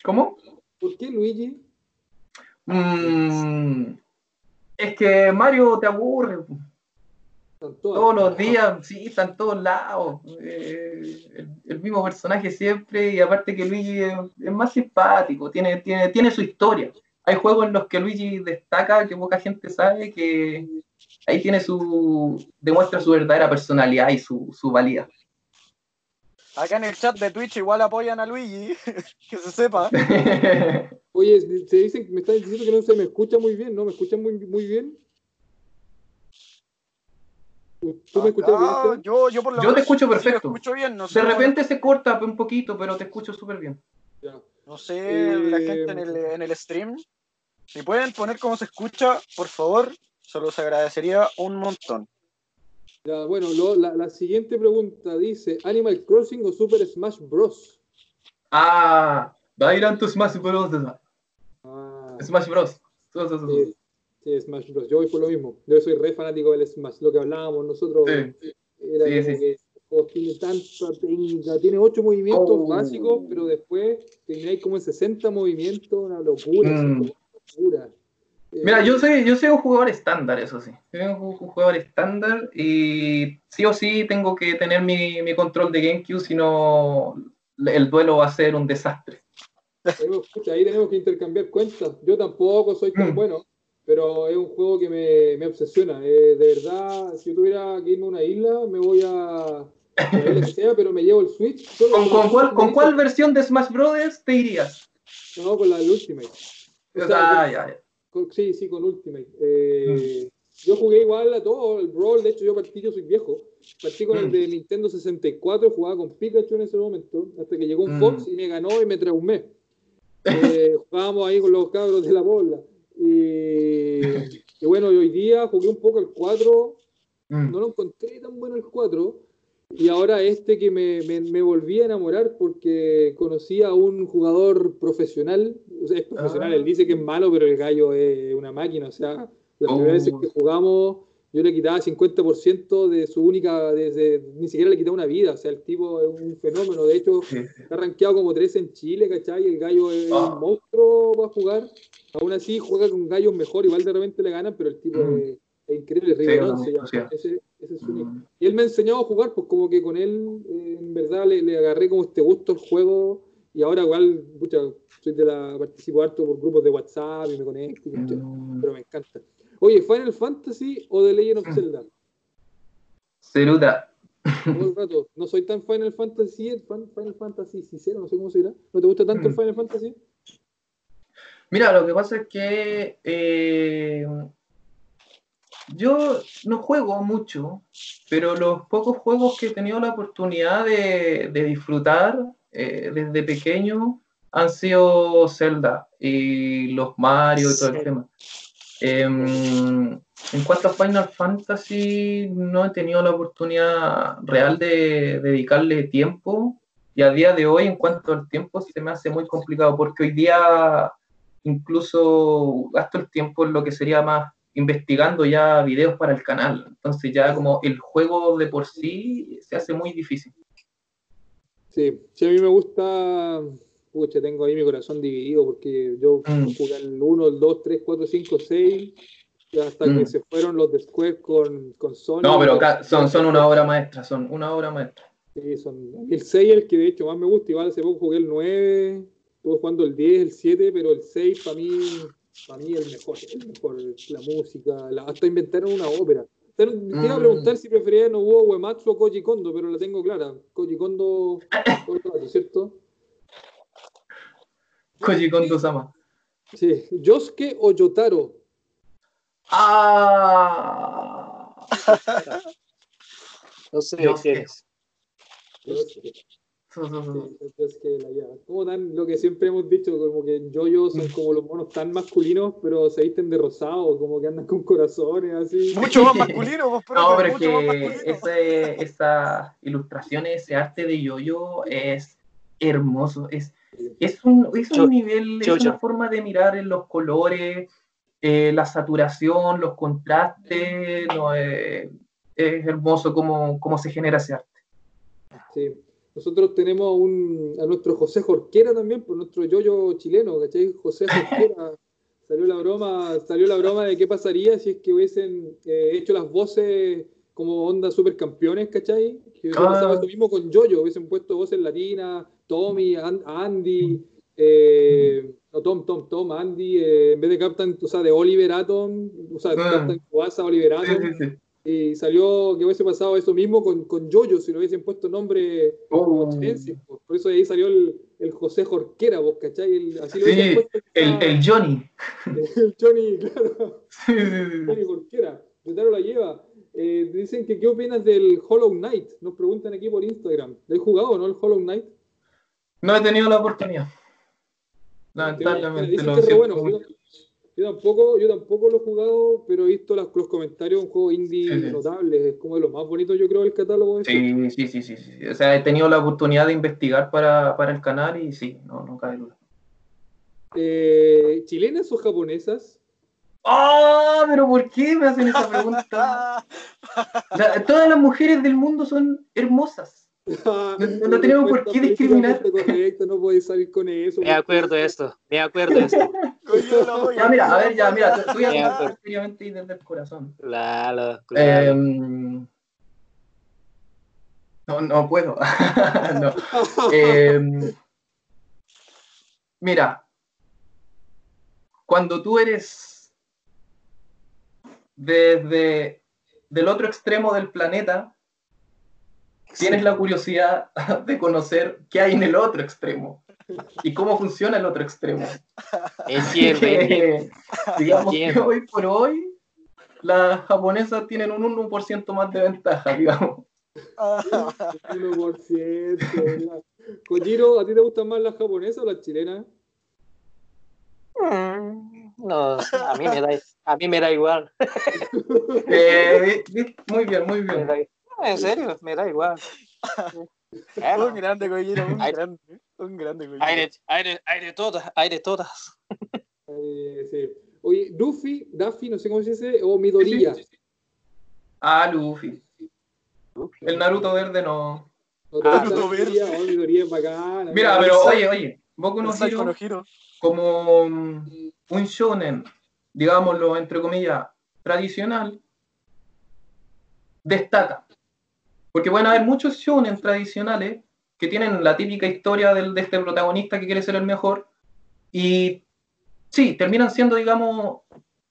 [0.05, 0.37] ¿Cómo?
[0.79, 1.61] ¿Por qué Luigi?
[2.67, 3.95] Mm,
[4.77, 6.45] es que Mario te aburre.
[7.83, 10.21] Todos los días, sí, están en todos lados.
[10.41, 11.01] eh,
[11.37, 16.09] el, el mismo personaje siempre, y aparte que Luigi es, es más simpático, tiene, tiene,
[16.09, 16.93] tiene su historia.
[17.25, 20.69] Hay juegos en los que Luigi destaca, que poca gente sabe, que
[21.27, 22.45] ahí tiene su.
[22.61, 25.09] demuestra su verdadera personalidad y su, su valía.
[26.57, 28.77] Acá en el chat de Twitch igual apoyan a Luigi,
[29.31, 29.91] que se sepa.
[31.13, 33.85] Oye, se dicen, me están diciendo que no se me escucha muy bien, ¿no?
[33.85, 34.97] ¿Me escuchan muy, muy bien?
[38.13, 38.71] ¿Tú me escuchas bien?
[38.71, 39.03] Acá, Esteban?
[39.03, 40.49] yo, yo por lo Yo te escucho sí perfecto.
[40.49, 43.83] escucho bien, no sé, De repente se corta un poquito, pero te escucho súper bien.
[44.23, 44.41] Ya.
[44.67, 44.95] no sé
[45.51, 46.97] la Eh, gente en el, en el stream.
[47.67, 49.93] Si pueden poner cómo se escucha, por favor,
[50.23, 52.07] se los agradecería un montón.
[53.05, 57.81] Ya, bueno, lo- la, la siguiente pregunta dice: ¿Animal Crossing o Super Smash Bros?
[58.51, 60.71] Ah, va a ir a tu Smash Bros.
[61.65, 62.81] Ah, Smash Bros.
[63.13, 63.75] Su- su- su- su.
[64.25, 64.89] Sí, sí, Smash Bros.
[64.89, 65.57] Yo voy por lo mismo.
[65.67, 68.05] Yo soy re fanático del Smash, lo que hablábamos nosotros.
[68.07, 68.53] Sí.
[68.93, 69.57] Era Sí,
[69.89, 72.67] como que tiene tanta técnica, tiene ocho movimientos Oh.
[72.67, 77.01] básicos, pero después termináis como en 60 movimientos, una locura, Mm.
[77.03, 77.89] una locura.
[78.53, 80.71] Eh, Mira, yo soy, yo soy un jugador estándar, eso sí.
[80.91, 85.35] Soy un ju- un jugador estándar y sí o sí tengo que tener mi, mi
[85.35, 87.15] control de GameCube, si no
[87.67, 89.23] el duelo va a ser un desastre.
[89.85, 91.97] ahí tenemos que intercambiar cuentas.
[92.05, 93.15] Yo tampoco soy tan Mm.
[93.15, 93.45] bueno,
[93.87, 96.01] pero es un juego que me, me obsesiona.
[96.05, 99.71] Eh, de verdad, si yo tuviera que irme a una isla, me voy a, a
[100.11, 101.69] que sea, pero me llevo el Switch.
[101.69, 104.23] solo ¿Con, con cuál, ¿Con cuál versión de Smash Bros.
[104.25, 104.89] te irías?
[105.37, 106.29] No, con la del Ultimate.
[106.29, 107.81] O sea, Ah, ya, ya.
[108.11, 109.27] Con- sí, sí, con Ultimate.
[109.41, 110.29] Eh,
[110.65, 113.43] Yo jugué igual a todo, el Brawl, de hecho yo partí, yo soy viejo,
[113.83, 114.31] partí con el Mm.
[114.31, 118.01] de Nintendo 64, jugaba con Pikachu en ese momento, hasta que llegó un Mm.
[118.01, 119.45] Fox y me ganó y me traumé.
[120.25, 122.61] Eh, jugábamos ahí con los cabros de la bola.
[122.97, 124.01] Y,
[124.61, 126.77] y bueno, hoy día jugué un poco el 4,
[127.31, 127.51] Mm.
[127.53, 129.19] no lo encontré tan bueno el 4.
[129.71, 134.77] Y ahora este que me, me, me volví a enamorar porque conocí a un jugador
[134.79, 135.57] profesional.
[135.83, 136.57] O sea, es profesional, Ah.
[136.57, 138.89] él dice que es malo, pero el gallo es una máquina.
[138.89, 139.29] O sea,
[139.59, 139.77] las Oh.
[139.77, 140.99] primeras veces que jugamos,
[141.35, 145.33] yo le quitaba 50% de su única, de- de- ni siquiera le quitaba una vida.
[145.33, 146.85] O sea, el tipo es un fenómeno.
[146.87, 147.21] De hecho,
[147.59, 149.45] está rankeado como 3 en Chile, ¿cachai?
[149.47, 150.33] El gallo es Ah.
[150.35, 151.71] un monstruo para jugar.
[152.15, 153.67] Aún así, juega con gallos mejor.
[153.67, 155.19] Igual de repente le ganan, pero el tipo Mm.
[155.19, 156.15] es, es increíble.
[156.17, 156.63] Sí, no.
[157.11, 157.93] Ese, ese es su.
[157.93, 158.25] Mm.
[158.39, 161.43] Y él me enseñó a jugar, pues como que con él, eh, en verdad, le,
[161.43, 163.23] le agarré como este gusto al juego.
[163.57, 164.59] Y ahora igual, pucha,
[165.01, 167.91] soy de la, participo harto por grupos de WhatsApp y me conecto.
[167.91, 168.61] Mm.
[168.61, 169.21] pero me encanta.
[169.61, 171.55] Oye, ¿Final Fantasy o The Legend of.
[171.55, 171.83] Zelda?
[174.45, 175.09] Todo el rato.
[175.17, 178.53] No soy tan Final Fantasy, fan- Final Fantasy sincero, no sé cómo se dirá.
[178.73, 179.37] ¿No te gusta tanto el Mm.
[179.37, 179.95] Final Fantasy?
[181.51, 184.07] Mira, lo que pasa es que eh,
[185.77, 187.63] yo no juego mucho,
[188.11, 192.19] pero los pocos juegos que he tenido la oportunidad de, de disfrutar
[192.51, 194.01] eh, desde pequeño
[194.33, 198.09] han sido Zelda y los Mario y todo el tema.
[198.87, 199.99] Em,
[200.33, 206.61] en cuanto a Final Fantasy, no he tenido la oportunidad real de dedicarle tiempo
[206.95, 210.03] y a día de hoy, en cuanto al tiempo, se me hace muy complicado porque
[210.03, 210.93] hoy día
[211.45, 216.67] incluso gasto el tiempo en lo que sería más investigando ya videos para el canal.
[216.69, 220.35] Entonces ya como el juego de por sí se hace muy difícil.
[221.71, 223.41] Sí, sí, a mí me gusta.
[223.95, 226.53] Pucha, tengo ahí mi corazón dividido porque yo Mm.
[226.57, 228.93] jugué el 1, el 2, 3, 4, 5, 6,
[229.53, 229.99] y hasta Mm.
[229.99, 232.23] que se fueron los de Square con, con Sony.
[232.23, 235.05] No, pero acá son, son una obra maestra, son una obra maestra.
[235.37, 237.53] Sí, son el 6 es el que de hecho más me gusta.
[237.53, 239.05] Igual hace poco jugué el 9,
[239.37, 241.71] estuve jugando el 10, el 7, pero el 6 para mí,
[242.49, 243.17] para mí es el mejor.
[243.33, 243.77] El mejor
[244.11, 246.27] la música, la- hasta inventaron una ópera.
[246.57, 247.21] Te te iba a Mm.
[247.21, 250.35] preguntar si prefería Nobuo Uematsu o Koji Kondo, pero la tengo clara.
[250.53, 251.39] Koji Kondo,
[252.29, 252.75] ¿cierto?
[255.05, 255.93] Koji Kondo Sama.
[256.53, 256.87] Sí.
[256.91, 258.33] ¿Yosuke o Yotaro?
[259.51, 260.21] Ah.
[263.73, 264.33] No sé sé.
[264.43, 264.65] es.
[268.47, 271.71] Como tan, lo que siempre hemos dicho, como que en Yoyo son como los monos
[271.71, 275.75] tan masculinos, pero se visten de rosado, como que andan con corazones así.
[275.77, 281.65] Mucho más masculino, vos, profe, No, pero que ese, esas ilustraciones, ese arte de yoyo
[281.67, 282.19] es
[282.59, 283.29] hermoso.
[283.31, 283.53] Es,
[284.01, 285.79] es un, es un Yo- nivel, es yo- una yo.
[285.79, 287.71] forma de mirar en los colores,
[288.21, 291.07] eh, la saturación, los contrastes.
[291.15, 291.91] no, eh,
[292.37, 294.49] es hermoso cómo, cómo se genera ese arte.
[295.53, 295.73] Sí.
[296.17, 300.73] nosotros tenemos un, a nuestro José Jorquera también, por nuestro yoyo chileno, ¿cachai?
[300.81, 301.73] José Jorquera.
[302.29, 306.13] salió la broma, salió la broma de qué pasaría si es que hubiesen eh, hecho
[306.13, 307.05] las voces
[307.35, 309.19] como onda supercampeones, ¿cachai?
[309.35, 314.05] Que hubiesen pasado eso mismo con Yoyo, hubiesen puesto voces latinas, Tommy, Andy,
[314.37, 318.53] eh, no, Tom, Tom, Tom, Andy, eh, en vez de Captain, o sea, de Oliver
[318.53, 319.57] Atom, o sea, ah.
[319.57, 321.37] Captain Kuasa, Oliver Atom.
[321.67, 325.75] Y salió que hubiese pasado eso mismo con, con Yoyo, si lo hubiesen puesto nombre
[325.89, 326.29] oh.
[327.07, 329.75] Por eso ahí salió el, el José Jorquera, vos, ¿cachai?
[329.75, 331.83] El, así lo sí, puesto, el, el, Johnny.
[332.57, 333.87] El Johnny, claro.
[334.07, 335.43] Johnny Jorquera.
[335.65, 336.47] Yotaro la lleva.
[336.75, 339.13] Eh, dicen que qué opinas del Hollow Knight.
[339.21, 340.57] Nos preguntan aquí por Instagram.
[340.67, 341.85] ¿Lo has jugado no el Hollow Knight?
[342.85, 343.87] No he tenido la oportunidad.
[345.15, 346.03] Lamentablemente.
[346.03, 346.81] No, que bueno.
[347.57, 351.55] Yo, tampoco, yo tampoco lo he jugado, pero he visto los, comentarios, un juego indie
[351.71, 354.05] notable, es como de lo más bonito yo creo del catálogo.
[354.05, 357.73] Sí, sí, sí, sí, sí, O sea, he tenido la oportunidad de investigar para, para
[357.73, 359.37] el canal y sí, no, no cabe duda.
[360.57, 362.81] Eh, ¿Chilenas o japonesas?
[363.45, 364.27] ¡Ah!
[364.29, 366.45] ¿Pero por qué me hacen esa pregunta?
[367.67, 370.04] todas las mujeres del mundo son hermosas.
[370.27, 372.41] No, tenemos por qué discriminar.
[373.07, 374.23] no podéis salir con eso.
[374.23, 375.99] Me acuerdo de esto, me acuerdo de esto.
[377.17, 380.35] ya, mira, a ver, ya, mira, tú ya seriamente y desde el corazón.
[380.41, 381.71] Claro, claro.
[381.73, 382.47] Em,
[384.67, 385.37] no, no puedo.
[386.21, 386.33] no.
[386.91, 387.75] Em,
[389.61, 390.07] mira,
[391.85, 393.15] cuando tú eres
[394.97, 396.03] desde
[396.49, 398.14] del otro extremo del planeta,
[399.59, 400.71] tienes la curiosidad
[401.07, 403.25] de conocer qué hay en el otro extremo
[403.83, 405.27] y cómo funciona el otro extremo.
[406.09, 406.67] Es cierto.
[407.79, 409.31] digamos que hoy por hoy
[410.03, 413.45] las japonesas tienen un 1% más de ventaja, digamos.
[413.97, 416.63] 1%.
[417.09, 419.45] Kojiro, ¿a ti te gustan más las japonesas o las chilenas?
[421.17, 423.29] Mm, no, a mí me da,
[423.65, 424.51] a mí me da igual.
[425.69, 426.43] Eh,
[426.89, 427.89] muy bien, muy bien
[428.23, 429.41] en serio, me da igual.
[430.53, 432.39] Un grande Gojiro, un grande,
[432.79, 433.45] un grande Gojiro.
[433.45, 435.77] Hay de, hay, hay de todas, hay de todas.
[436.47, 437.31] Eh, sí.
[437.63, 440.35] Oye, Luffy, Daffy, no sé cómo se dice, o Midoriya.
[441.61, 442.41] Ah, Luffy.
[443.63, 444.93] El Naruto verde no.
[445.33, 446.23] ah, Naruto verde.
[446.23, 447.51] Oh, Midoriya es bacana.
[447.53, 449.13] Mira, pero oye, oye, Boku no
[449.59, 449.85] Hero,
[450.19, 452.45] como un shonen,
[452.93, 454.27] digámoslo entre comillas,
[454.63, 455.41] tradicional,
[457.23, 457.87] destaca.
[458.75, 460.83] Porque pueden haber muchos shonen tradicionales
[461.17, 464.49] que tienen la típica historia del, de este protagonista que quiere ser el mejor
[465.13, 465.63] y
[466.29, 467.83] sí, terminan siendo, digamos,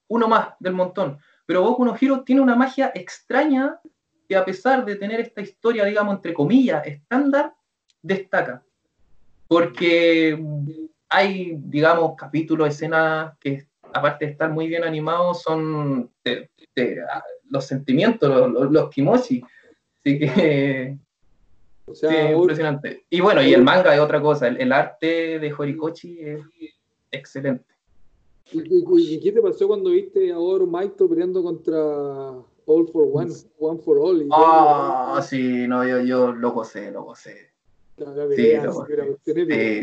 [0.10, 1.18] uno más del montón.
[1.46, 3.80] Pero Boku no Hero tiene una magia extraña
[4.28, 7.54] que a pesar de tener esta historia, digamos, entre comillas, estándar,
[8.02, 8.62] destaca.
[9.48, 10.38] Porque
[11.08, 16.12] hay, digamos, capítulos, escenas que, aparte de estar muy bien animados, son
[17.50, 19.42] los sentimientos, los, los kimochi.
[20.06, 20.98] Así que.
[21.94, 23.06] sí, impresionante.
[23.10, 24.48] Y bueno, y el manga es otra cosa.
[24.48, 26.42] El, arte de Horikoshi es
[27.12, 27.74] excelente.
[28.52, 31.80] ¿Y, qué te pasó cuando viste a Oro Maito peleando contra
[32.66, 34.28] All for One, One for All?
[34.32, 37.54] Ah, sí, no, yo, yo lo gocé, lo gocé.
[38.36, 38.58] Sí,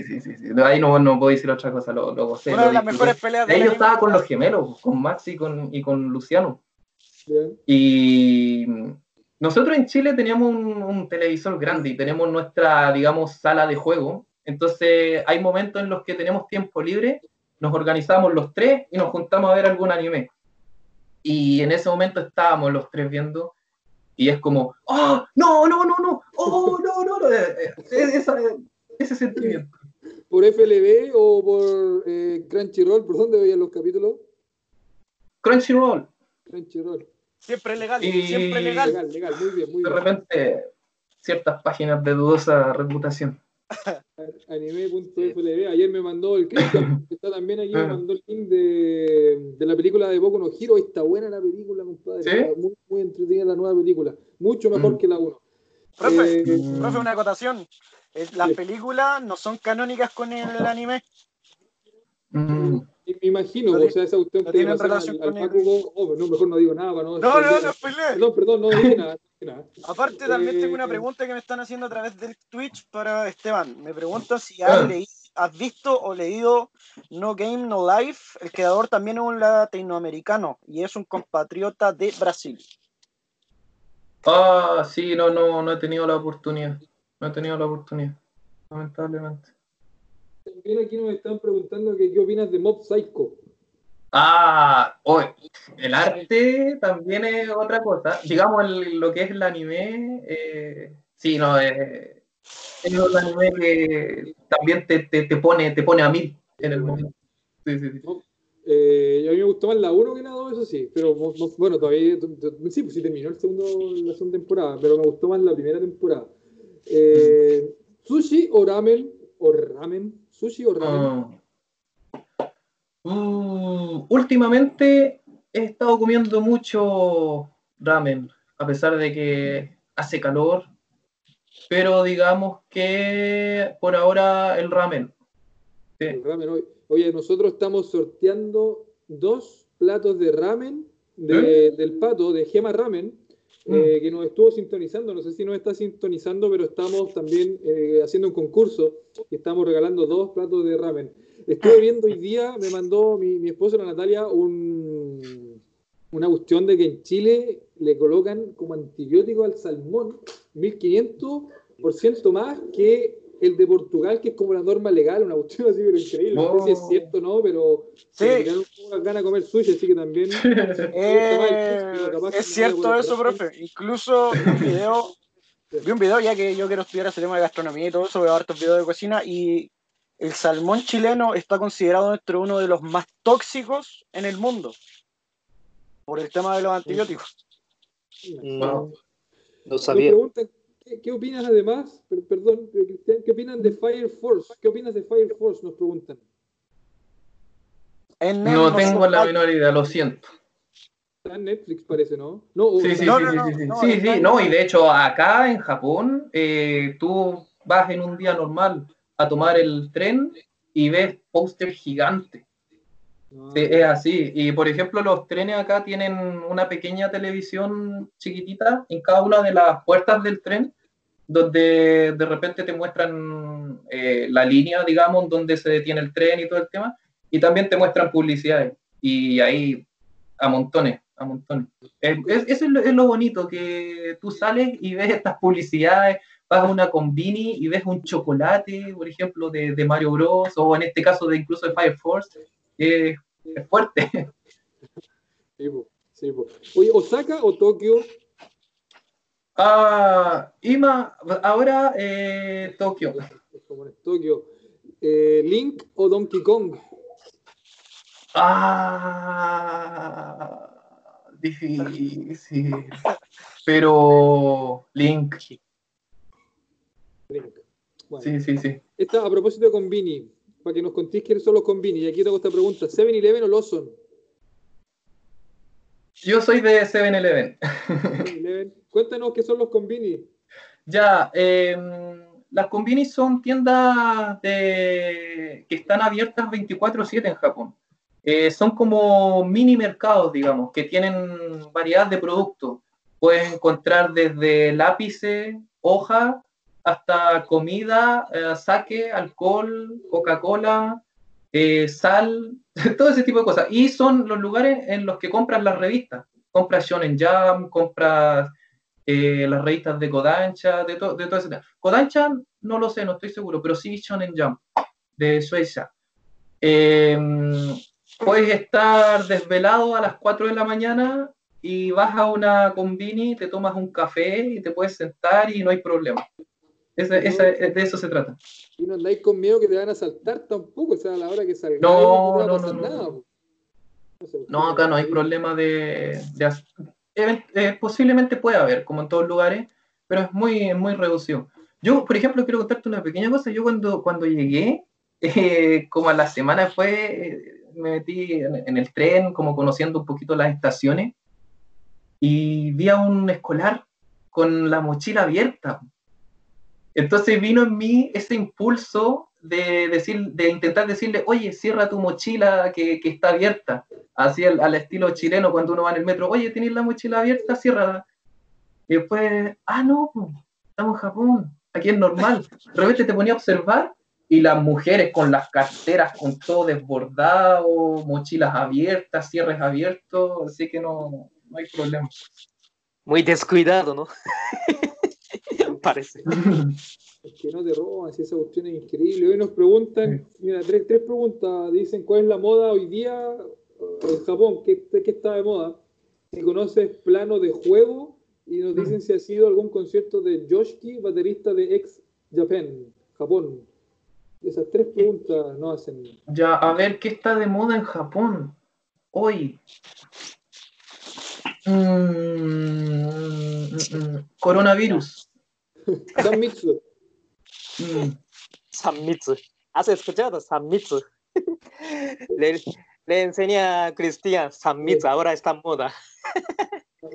[0.05, 2.53] sí, sí, sí, Ahí no, no puedo decir otra cosa, lo, lo gocé.
[2.53, 5.73] Una de las mejores peleas de Ellos estaba con los gemelos, con Max y con,
[5.73, 6.61] y con Luciano.
[7.67, 8.67] Y
[9.41, 14.27] nosotros en Chile teníamos un, televisor grande y tenemos nuestra, digamos, sala de juego.
[14.45, 17.23] Entonces hay momentos en los que tenemos tiempo libre,
[17.59, 20.31] nos organizamos los tres y nos juntamos a ver algún anime.
[21.23, 23.55] Y en ese momento estábamos los tres viendo
[24.15, 26.23] y es como, ¡oh, no, no, no, no!
[26.37, 27.19] ¡oh, no, no!
[27.19, 27.33] no!
[27.33, 28.61] Eh, eh,
[28.99, 29.75] ese sentimiento.
[30.29, 33.07] ¿Por FLB o por eh, Crunchyroll?
[33.07, 34.17] ¿Por dónde veían los capítulos?
[35.41, 36.07] Crunchyroll.
[36.45, 37.10] Crunchyroll.
[37.41, 38.89] Siempre legal, siempre legal.
[38.91, 39.95] Legal, legal, muy bien, muy bien.
[39.95, 40.65] De repente,
[41.21, 43.41] ciertas páginas de dudosa reputación.
[44.49, 46.57] Anime.flb, ayer me mandó el que
[47.11, 47.87] está también aquí, me ah.
[47.87, 50.77] mandó el link de, de la película de Boku no Hero.
[50.77, 52.55] Está buena la película, compadre.
[52.57, 54.15] muy, muy, entretenida la nueva película.
[54.39, 54.99] Mucho mejor mm.
[54.99, 55.43] que la 1.
[55.97, 56.45] Profe, eh,
[56.79, 57.67] profe, una acotación.
[58.35, 61.03] Las películas no son canónicas con el anime.
[62.31, 62.81] Mm.
[63.21, 65.63] Me imagino, o sea, esa cuestión no tiene relación al, con
[65.95, 67.19] oh, no, mejor no digo nada para no.
[67.19, 69.19] No, no, no, Perdón, perdón, no digo nada.
[69.85, 73.27] Aparte, también tengo una eh, pregunta que me están haciendo a través del Twitch para
[73.27, 73.83] Esteban.
[73.83, 75.45] Me preguntan si has, ah.
[75.45, 76.71] has visto o leído
[77.09, 78.39] No Game No Life.
[78.43, 82.59] El creador también es un latinoamericano y es un compatriota de Brasil.
[84.27, 86.79] Ah, sí, no, no, no he tenido la oportunidad.
[87.19, 88.15] no he tenido la oportunidad,
[88.69, 89.60] lamentablemente.
[90.63, 93.33] También aquí nos están preguntando que, qué opinas de Mob Psycho.
[94.13, 95.25] Ah, hoy
[95.79, 98.21] el arte también es otra cosa.
[98.25, 102.23] Digamos, lo que es el anime, eh, sí, no, eh,
[102.83, 106.81] es un anime que también te, te, te, pone, te pone a mí en el
[106.83, 107.13] momento.
[107.65, 108.01] Sí, sí, sí.
[108.67, 111.15] Eh, a mí me gustó más la 1 que la 2, eso sí, pero
[111.57, 112.19] bueno, todavía,
[112.71, 113.65] sí, pues sí terminó el segundo,
[114.05, 116.27] la segunda temporada, pero me gustó más la primera temporada.
[116.87, 119.11] Eh, ¿Sushi o ramen?
[119.39, 120.21] ¿O ramen?
[120.41, 121.39] ¿Sushi o ramen?
[123.03, 125.21] Uh, últimamente
[125.53, 130.65] he estado comiendo mucho ramen, a pesar de que hace calor,
[131.69, 135.13] pero digamos que por ahora el ramen.
[135.99, 140.87] El ramen Oye, nosotros estamos sorteando dos platos de ramen
[141.19, 141.75] ¿Eh?
[141.77, 143.20] del pato, de Gema Ramen, mm.
[143.67, 145.15] Eh, que nos estuvo sintonizando.
[145.15, 148.95] No sé si nos está sintonizando, pero estamos también eh, haciendo un concurso
[149.31, 151.11] y estamos regalando dos platos de ramen.
[151.47, 155.61] Estuve viendo hoy día, me mandó mi, mi esposa Natalia un,
[156.11, 160.19] una cuestión de que en Chile le colocan como antibiótico al salmón
[160.55, 165.81] 1500% más que el de Portugal, que es como la norma legal, una cuestión así,
[165.83, 166.35] pero increíble.
[166.35, 168.25] No sé si es cierto o no, pero sí.
[168.25, 170.31] me ganas de comer sushi, así que también.
[170.93, 173.51] Eh, es cierto eso, profe.
[173.61, 175.15] Incluso un video,
[175.71, 178.21] vi un video, ya que yo quiero estudiar ese tema de gastronomía y todo eso,
[178.21, 179.71] veo hartos videos de cocina y
[180.19, 184.75] el salmón chileno está considerado nuestro uno de los más tóxicos en el mundo
[186.05, 187.47] por el tema de los antibióticos.
[188.43, 188.93] No,
[189.65, 190.13] no sabía.
[191.03, 192.03] ¿qué, opinas además?
[192.29, 194.53] Perdón, Cristian, ¿qué opinan de Fire Force?
[194.61, 195.65] ¿Qué opinas de Fire Force?
[195.65, 196.19] Nos preguntan.
[198.21, 200.29] no tengo la menor idea, lo siento.
[201.31, 202.43] Está en Netflix, parece, ¿no?
[202.57, 206.97] no sí, sí, sí, sí, sí, sí, no, y de hecho acá en Japón, eh,
[206.99, 210.33] tú vas en un día normal a tomar el tren
[210.75, 212.45] y ves póster gigante.
[213.33, 213.53] Ah.
[213.55, 214.33] es así.
[214.35, 219.55] Y por ejemplo, los trenes acá tienen una pequeña televisión chiquitita en cada una de
[219.55, 220.75] las puertas del tren,
[221.29, 226.49] donde de repente te muestran eh, la línea, digamos, donde se detiene el tren y
[226.49, 226.97] todo el tema,
[227.31, 228.73] y también te muestran publicidades.
[229.01, 229.87] Y ahí
[230.41, 231.69] a montones, a montones.
[232.01, 236.19] eso es lo bonito, que tú sales y ves estas publicidades,
[236.49, 240.53] vas a una combini y ves un chocolate, por ejemplo, de, de Mario Bros.
[240.57, 242.39] o en este caso de incluso de Fire Force,
[242.79, 243.17] es
[243.69, 244.11] fuerte.
[246.13, 246.33] Sí,
[246.75, 247.97] Oye, ¿Osaka o Tokio?
[249.57, 253.15] Ah, Ima, ahora eh, Tokio.
[254.03, 254.47] Tokio.
[255.03, 256.77] Eh, ¿Link o Donkey Kong?
[258.35, 259.51] Ah,
[261.41, 262.87] difícil.
[263.65, 265.37] Pero Link.
[268.21, 268.81] Sí, sí, sí.
[268.99, 270.31] Esta, a propósito de Convini,
[270.63, 272.01] para que nos contéis quiénes son los Convini.
[272.01, 273.91] Y aquí tengo esta pregunta: ¿7-Eleven o Lawson?
[276.15, 277.59] Yo soy de 7-Eleven.
[278.91, 280.27] Cuéntanos qué son los Convini.
[280.85, 282.21] Ya, em,
[282.51, 287.75] las Convini son tiendas de, que están abiertas 24-7 en Japón.
[288.51, 292.79] Son como mini mercados, digamos, que tienen variedad de productos.
[293.19, 296.37] Puedes encontrar desde lápices, hojas,
[296.85, 301.03] hasta comida, eh, saque, alcohol, Coca-Cola,
[301.53, 302.57] eh, sal,
[302.99, 303.67] todo ese tipo de cosas.
[303.71, 306.25] Y son los lugares en los que compras las revistas.
[306.51, 308.51] Compras Shonen Jam, compras
[309.07, 311.65] eh, las revistas de Kodansha, de, de todo ese tema.
[311.79, 312.31] Kodansha
[312.63, 314.59] no lo sé, no estoy seguro, pero sí Shonen Jam,
[315.17, 315.91] de Suecia.
[316.61, 317.77] Em,
[318.25, 321.31] puedes estar desvelado a las 4 de la mañana
[321.63, 325.71] y vas a una combini, te tomas un café y te puedes sentar y no
[325.71, 326.27] hay problema
[327.09, 328.37] de eso se trata.
[328.77, 331.29] Y no andáis con miedo que te van a saltar tampoco, o sea, a la
[331.29, 331.79] hora que salga.
[331.81, 333.25] No, no, no, no,
[334.49, 334.69] no.
[334.69, 336.21] acá no hay problema de.
[337.15, 339.71] Eh, posiblemente puede haber, como en todos lugares,
[340.07, 341.49] pero es muy, muy reducido.
[341.83, 343.51] Yo, por ejemplo, quiero contarte una pequeña cosa.
[343.51, 344.85] Yo cuando, cuando llegué,
[345.21, 350.35] eh, como a la semana fue, me metí en, el tren, como conociendo un poquito
[350.35, 351.15] las estaciones,
[352.19, 353.85] y vi a un escolar
[354.29, 355.81] con la mochila abierta.
[356.95, 362.73] Entonces vino en mí ese impulso de, decir, de intentar decirle, oye, cierra tu mochila
[362.73, 366.73] que, está abierta, así al, estilo chileno cuando uno va en el metro, oye, ¿tienes
[366.73, 367.57] la mochila abierta?
[367.57, 368.07] Cierra.
[368.89, 370.11] Y después, ah, no,
[370.69, 372.47] estamos en Japón, aquí es normal.
[372.75, 373.95] De repente te ponía a observar
[374.31, 377.69] y las mujeres con las carteras con todo desbordado,
[378.07, 382.09] mochilas abiertas, cierres abiertos, así que no, no hay problema.
[383.05, 384.07] Muy descuidado, ¿no?
[385.83, 386.23] parece.
[387.23, 389.29] Es que no te roban, si esa cuestión es increíble.
[389.29, 391.71] Hoy nos preguntan, mira, tres, tres preguntas.
[391.71, 393.37] Dicen, ¿cuál es la moda hoy día
[394.09, 394.63] en Japón?
[394.65, 395.79] ¿Qué, qué está de moda?
[396.33, 398.17] Si conoces plano de juego
[398.47, 402.01] y nos dicen si ha sido algún concierto de Yoshiki, baterista de ex
[402.35, 402.87] Japan,
[403.19, 403.67] Japón.
[404.43, 406.03] Esas tres preguntas no hacen.
[406.29, 408.57] Ya, a ver, ¿qué está de moda en Japón
[409.11, 409.59] hoy?
[411.67, 411.73] Mm,
[413.71, 415.31] mm, mm, coronavirus.
[416.23, 416.83] Sanmitsu.
[417.79, 418.11] Mm,
[418.71, 419.37] Sanmitsu.
[419.73, 421.03] ¿Has escuchado Sanmitsu?
[422.39, 422.61] le,
[423.07, 425.93] le enseña a Cristian Sanmitsu, ahora está en moda.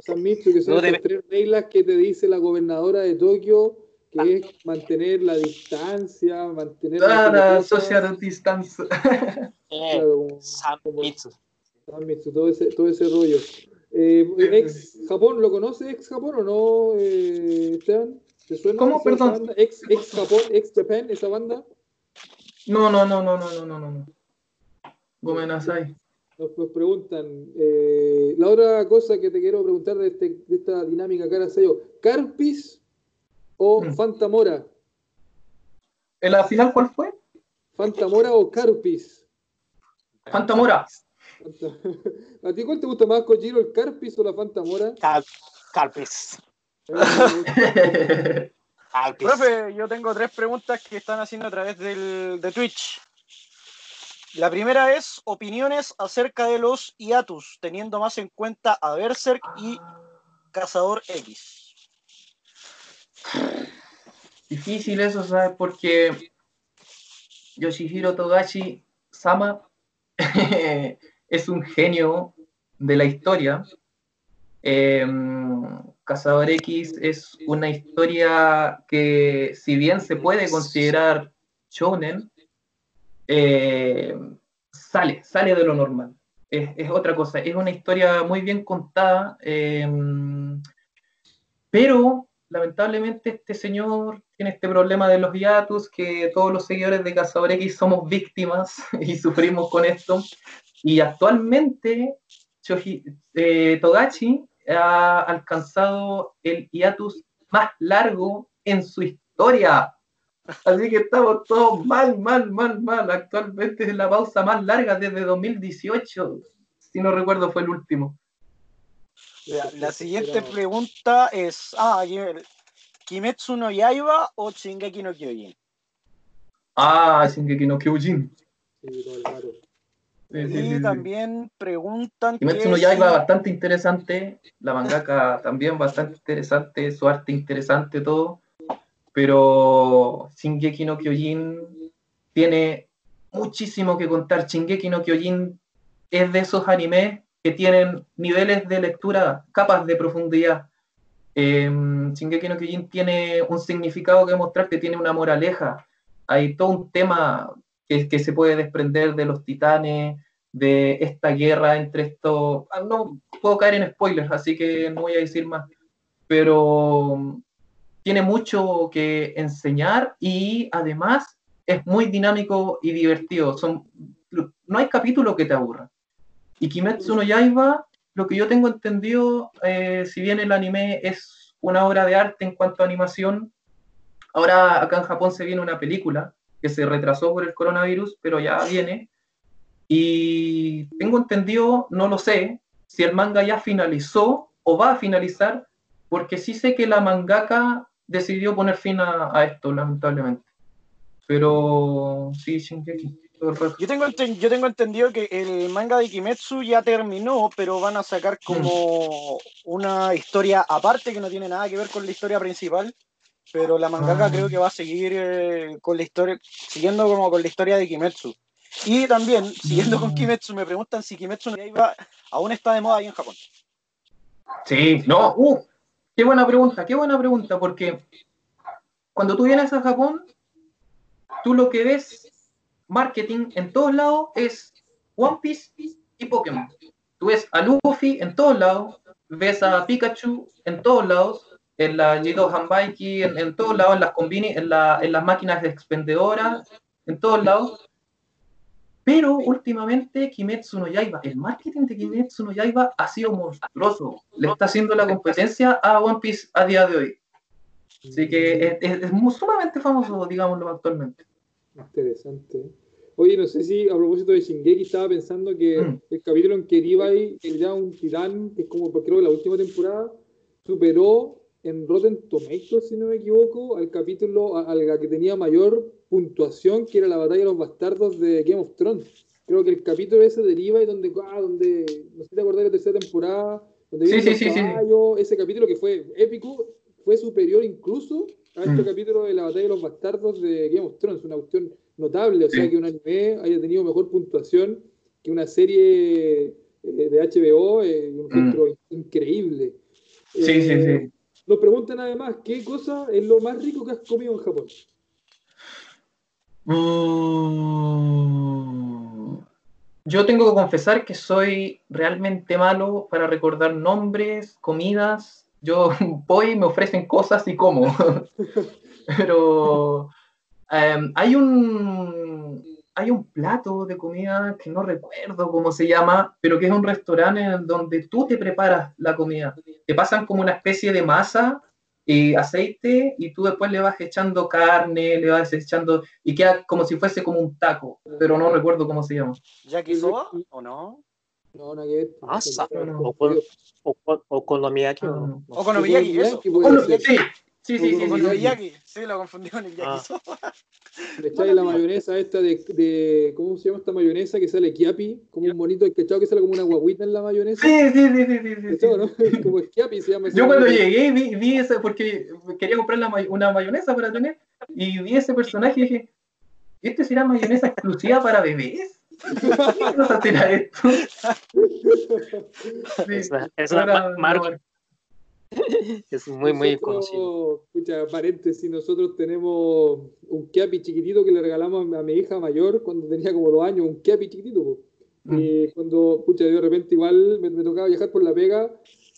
[0.06, 3.78] Sanmitsu, que son No las debe- tres reglas que te dice la gobernadora de Tokio,
[4.24, 8.84] que es mantener la distancia, mantener la, social distance.
[9.70, 10.28] claro,
[11.02, 11.16] eh,
[12.34, 13.38] todo ese, todo ese rollo.
[13.92, 18.20] Eh, ¿Ex Japón, lo conoce ex Japón o no, eh, Esteban?
[18.48, 19.02] ¿Te suena ¿Cómo?
[19.04, 19.52] Perdón.
[19.56, 21.66] Ex, ex, Japón, ex Japan, esa banda.
[22.68, 24.06] No, no, no, no, no, no, no, no.
[25.22, 25.96] Gomenasai.
[26.38, 27.48] Nos, preguntan.
[27.58, 31.82] Eh, la otra cosa que te quiero preguntar de, este, de esta dinámica cara sello.
[32.02, 32.82] ¿Carpis
[33.58, 33.94] o Mm.
[33.96, 34.66] Fantamora?
[36.22, 37.14] ¿En la final cuál fue?
[37.76, 39.26] ¿Fantamora o Carpis?
[40.26, 40.86] Fantamora.
[40.86, 41.80] Fanta-
[42.50, 44.94] ¿A ti cuál te gusta más, Kojiro, el Carpis o la Fantamora?
[45.00, 45.26] Cal-
[45.74, 46.38] Calpis.
[46.88, 47.46] Calpis.
[49.20, 53.02] Profe, yo tengo tres preguntas que están haciendo a través del, de Twitch.
[54.36, 59.80] La primera es opiniones acerca de los hiatus, teniendo más en cuenta a Berserk y
[60.52, 61.65] Cazador X.
[64.50, 65.56] Difícil eso, ¿sabes?
[65.58, 66.32] Porque
[67.58, 69.62] Yoshihiro Togashi Sama
[71.30, 72.34] es un genio
[72.78, 73.64] de la historia.
[74.62, 75.06] Eh,
[76.04, 81.32] Cazador X es una historia que, si bien se puede considerar
[81.72, 82.32] shonen,
[83.28, 84.16] eh,
[84.72, 86.14] sale, sale de lo normal.
[86.52, 89.90] Es, otra cosa, es una historia muy bien contada, eh,
[91.72, 97.16] pero lamentablemente este señor tiene este problema de los hiatus, que todos los seguidores de
[97.16, 100.22] Cazador X somos víctimas y sufrimos con esto.
[100.84, 102.16] Y actualmente
[102.64, 109.92] Shoji- eh, Togashi ha alcanzado el hiatus más largo en su historia.
[110.64, 113.10] Así que estamos todos mal, mal, mal, mal.
[113.10, 116.40] Actualmente es la pausa más larga desde 2018.
[116.78, 118.18] Si no recuerdo, fue el último.
[119.46, 122.04] La, la siguiente pregunta es, ah,
[123.06, 125.56] ¿Kimetsu no Yaiba o Shingeki no Kyojin?
[126.76, 128.36] Ah, Shingeki no Kyojin.
[128.82, 130.82] Sí, sí, Y sí.
[130.82, 137.32] también preguntan Kimetsu no si- Yaiba bastante interesante, la mangaka también bastante interesante, su arte
[137.32, 138.42] interesante, todo.
[139.14, 141.94] Pero Shingeki no Kyojin
[142.34, 142.90] tiene
[143.32, 144.46] muchísimo que contar.
[144.48, 145.58] Shingeki no Kyojin
[146.10, 150.66] es de esos animes que tienen niveles de lectura, capas de profundidad.
[151.36, 151.70] Eh,
[152.12, 155.86] Shingeki no Kyojin tiene un significado que mostrarte, tiene una moraleja.
[156.26, 157.54] Hay todo un tema
[157.88, 160.20] que, que se puede desprender de los titanes,
[160.52, 162.64] de esta guerra entre estos...
[162.72, 165.70] ah, No puedo caer en spoilers, así que no voy a decir más.
[166.26, 167.38] Pero
[168.02, 171.38] tiene mucho que enseñar y además
[171.68, 173.56] es muy dinámico y divertido.
[173.56, 173.84] Son,
[174.32, 175.92] no hay capítulo que te aburra.
[176.60, 181.56] Y Kimetsu no Yaiba, lo que yo tengo entendido, eh, si bien el anime es
[181.62, 183.52] una obra de arte en cuanto a animación,
[184.34, 188.40] ahora acá en Japón se viene una película que se retrasó por el coronavirus, pero
[188.40, 189.10] ya viene.
[189.88, 195.68] Y tengo entendido, no lo sé, si el manga ya finalizó o va a finalizar,
[196.08, 200.46] porque sí sé que la mangaka decidió poner fin a, a esto, lamentablemente.
[201.28, 203.25] Pero sí, Shingeki.
[203.46, 203.76] Todo el rato.
[203.80, 208.04] Yo tengo, yo tengo entendido que el manga de Kimetsu ya terminó, pero van a
[208.04, 212.94] sacar como una historia aparte que no tiene nada que ver con la historia principal.
[213.54, 214.32] Pero la mangaka Ah.
[214.32, 217.88] creo que va a seguir eh, con la historia, siguiendo como con la historia de
[217.88, 218.36] Kimetsu.
[218.86, 220.16] Y también, siguiendo con Mm.
[220.16, 221.96] Kimetsu, me preguntan si Kimetsu no Yaiba
[222.32, 223.36] aún está de moda ahí en Japón.
[224.66, 225.64] Sí, no, uh,
[226.16, 228.00] qué buena pregunta, qué buena pregunta, porque
[229.14, 230.26] cuando tú vienes a Japón,
[231.44, 232.28] tú lo que ves
[232.88, 234.74] marketing en todos lados es
[235.16, 235.72] One Piece
[236.18, 236.68] y Pokémon.
[237.18, 242.22] Tú ves a Luffy en todos lados, ves a Pikachu en todos lados, en la
[242.22, 246.70] Jido Hanbaiki, en, en todos lados, en las combini, en, la- en las máquinas expendedoras,
[247.06, 247.90] en todos lados.
[249.04, 254.24] Pero últimamente Kimetsu no Yaiba, el marketing de Kimetsu no Yaiba ha sido monstruoso.
[254.36, 257.20] Le está haciendo la competencia a One Piece a día de hoy.
[258.08, 261.26] Así que es, es, muy, sumamente famoso, digámoslo actualmente.
[261.78, 262.72] Interesante.
[263.18, 266.02] Oye, no sé si a propósito de Shingeki estaba pensando que mm.
[266.10, 269.58] el capítulo en que Ribai era un titán, que es como creo que la última
[269.58, 270.14] temporada,
[270.66, 276.86] superó en Rotten Tomatoes, si no me equivoco, al capítulo al que tenía mayor puntuación,
[276.86, 279.26] que era la batalla de los bastardos de Game of Thrones.
[279.46, 282.60] Creo que el capítulo ese de Ribai, donde, ah, donde no sé si te acordás
[282.60, 284.60] de la tercera temporada, donde sí, sí, sí,
[285.18, 286.68] ese capítulo que fue épico,
[287.04, 288.86] fue superior incluso a este mm.
[288.86, 292.50] capítulo de la batalla de los bastardos de Game of Thrones, una cuestión notable, o
[292.50, 294.82] sea que un anime haya tenido mejor puntuación
[295.22, 296.54] que una serie eh,
[296.84, 298.76] de HBO, eh, un mm.
[298.90, 299.74] increíble.
[300.34, 300.72] Sí, sí, sí.
[300.72, 301.12] Eh,
[301.48, 304.66] nos preguntan además, ¿qué cosa es lo más rico que has comido en Japón?
[306.66, 307.26] Mm.
[310.06, 315.45] Yo tengo que confesar que soy realmente malo para recordar nombres, comidas.
[315.66, 315.90] Yo
[316.28, 317.96] voy, me ofrecen cosas y como.
[319.18, 320.10] Pero
[320.70, 322.64] Em, hay, un,
[322.96, 326.84] hay un plato de comida que no recuerdo cómo se llama, pero que es un
[326.84, 329.56] restaurante donde tú te preparas la comida.
[329.86, 331.62] Te pasan como una especie de masa
[332.08, 336.84] y aceite y tú después le vas echando carne, le vas echando y queda como
[336.84, 339.34] si fuese como un taco, pero no recuerdo cómo se llama.
[339.66, 341.04] ¿Yakisoba o no?
[341.58, 342.68] No, no, que Masa.
[343.00, 343.40] O, con,
[343.84, 345.06] o, o, okonomiyaki.
[345.06, 346.42] O okonomiyaki, eso.
[346.42, 346.50] Sí,
[347.66, 348.08] Sí, sí, sí.
[348.08, 350.00] Con sí, sí, lo confundí con el ah.
[351.20, 355.24] Le echáis la mayonesa esta de, de, ¿Cómo se llama esta mayonesa que sale kiapi?
[355.32, 357.66] Como un bonito echado que sale como una guaguita en la mayonesa.
[357.66, 358.56] Sí, sí, sí, sí.
[358.62, 358.88] sí, sí.
[358.96, 359.10] ¿no?
[359.44, 360.30] como kiapi se llama.
[360.30, 362.28] Yo cuando llegué vi, vi ese, porque
[362.60, 364.38] quería comprar la, una mayonesa para tener,
[364.70, 366.14] y vi ese personaje y dije,
[366.84, 369.00] ¿este será mayonesa exclusiva para bebés?
[369.42, 370.90] ¿Qué nos será esto?
[373.10, 374.60] es una, es una marca,
[376.12, 377.64] es muy, muy conocido.
[377.74, 383.08] Escucha, paréntesis, nosotros tenemos un Kiapi chiquitito que le regalamos a mi hija mayor cuando
[383.08, 384.78] tenía como dos años, un Kiapi chiquitito.
[385.24, 385.40] Mm.
[385.40, 388.72] Y cuando, pucha, de repente igual me, tocaba viajar por la pega,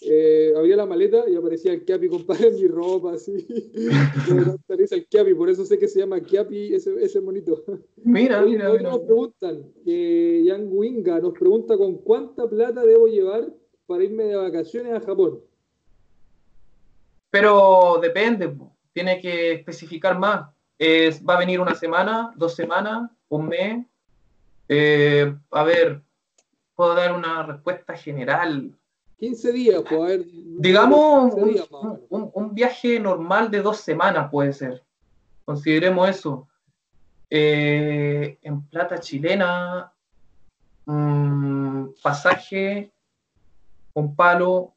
[0.09, 3.45] eh, abría la maleta y aparecía el Kiapi, compadre, en mi ropa, así.
[4.69, 7.63] el Kiapi, por eso sé que se llama Kiapi ese, ese monito.
[8.03, 8.89] Mira, mira, mira.
[8.89, 13.49] Nos preguntan, eh, Yang Winga nos pregunta con cuánta plata debo llevar
[13.85, 15.41] para irme de vacaciones a Japón.
[17.29, 18.55] Pero depende,
[18.93, 20.49] tiene que especificar más.
[21.27, 23.85] va a venir una semana, dos semanas, un mes.
[24.69, 26.01] Eh, a ver,
[26.75, 28.76] puedo dar una respuesta general.
[29.17, 30.25] 15 días, puedo haber.
[30.59, 31.33] Digamos,
[32.09, 34.83] un, viaje normal de dos semanas puede ser.
[35.45, 36.47] Consideremos eso.
[37.29, 39.91] Eh, en plata chilena,
[42.01, 42.91] pasaje,
[43.93, 44.75] un palo,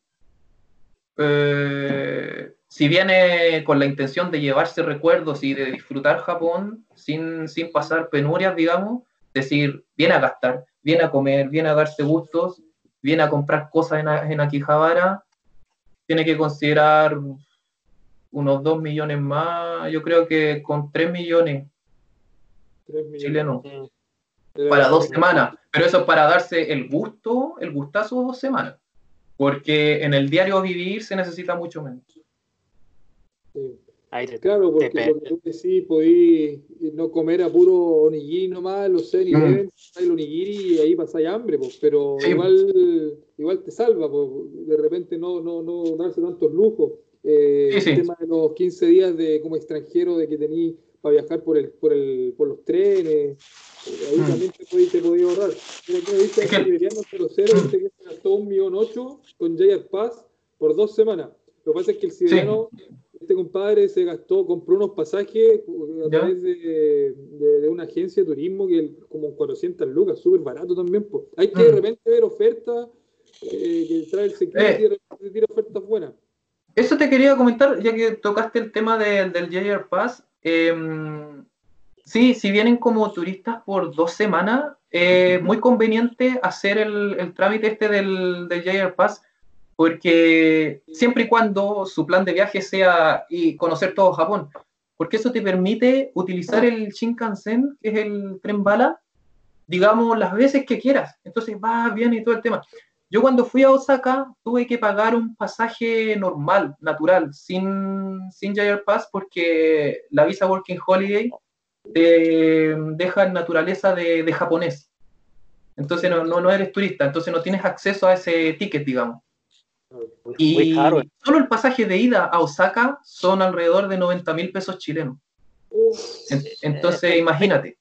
[1.17, 7.71] eh, si viene con la intención de llevarse recuerdos y de disfrutar Japón sin, sin
[7.73, 9.03] pasar penurias, digamos,
[9.35, 12.63] decir, viene a gastar, viene a comer, viene a darse gustos,
[13.03, 15.25] viene a comprar cosas en, en Akihabara,
[16.07, 17.19] tiene que considerar
[18.33, 21.67] unos 2 millones más, yo creo que con 3 millones,
[23.17, 23.63] chilenos
[24.69, 28.77] para dos semanas, pero eso es para darse el gusto, el gustazo de dos semanas.
[29.37, 32.03] Porque en el diario vivir se necesita mucho menos.
[34.41, 36.61] Claro, porque, tú sí podís
[36.95, 40.03] no comer a puro onigiri nomás, los 7 mm.
[40.03, 44.29] el onigiri y ahí pasáis hambre, pues, pero igual, igual te salva, pues,
[44.67, 46.93] de repente no, no, no darse tantos lujos.
[47.23, 51.43] Eh, el tema de los 15 días de como extranjero de que tení para viajar
[51.45, 53.39] por el, por el, por los trenes,
[53.87, 54.27] ahí mm.
[54.27, 55.51] también te podías, te ahorrar.
[55.89, 59.87] Mira, que dice que Siberiano 00 dice que se gastó un millón ocho con Jayar
[59.89, 60.25] Pass
[60.59, 61.31] por dos semanas.
[61.65, 62.71] Lo que pasa es que el siberiano,
[63.21, 65.61] este compadre se gastó, compró unos pasajes
[66.07, 71.07] a través de, de, una agencia de turismo que como 400 lucas, súper barato también.
[71.37, 71.75] Hay que de mm.
[71.77, 72.89] repente ver ofertas,
[73.43, 74.77] eh, que trae el security eh.
[74.79, 76.13] y de repente tira ofertas buenas.
[76.75, 80.25] Eso te quería comentar, ya que tocaste el tema de, del JR Pass.
[80.43, 80.73] Eh,
[82.11, 87.89] Sí, si vienen como turistas por dos semanas, es muy conveniente hacer el, trámite este
[87.89, 89.23] del, del JR Pass,
[89.81, 94.51] porque siempre y cuando su plan de viaje sea y conocer todo Japón,
[94.99, 99.01] porque eso te permite utilizar el Shinkansen, que es el tren bala,
[99.67, 101.17] digamos, las veces que quieras.
[101.25, 102.61] Entonces va bien y todo el tema.
[103.09, 108.85] Yo cuando fui a Osaka tuve que pagar un pasaje normal, natural, sin, sin JR
[108.85, 111.31] Pass, porque la visa Working Holiday
[111.95, 114.91] te deja naturaleza de, japonés.
[115.75, 119.23] Entonces no, no, eres turista, entonces no tienes acceso a ese ticket, digamos.
[120.39, 121.03] Y caro.
[121.25, 125.19] solo el pasaje de ida a Osaka son alrededor de 90 mil pesos chilenos.
[126.63, 127.79] Entonces, imagínate,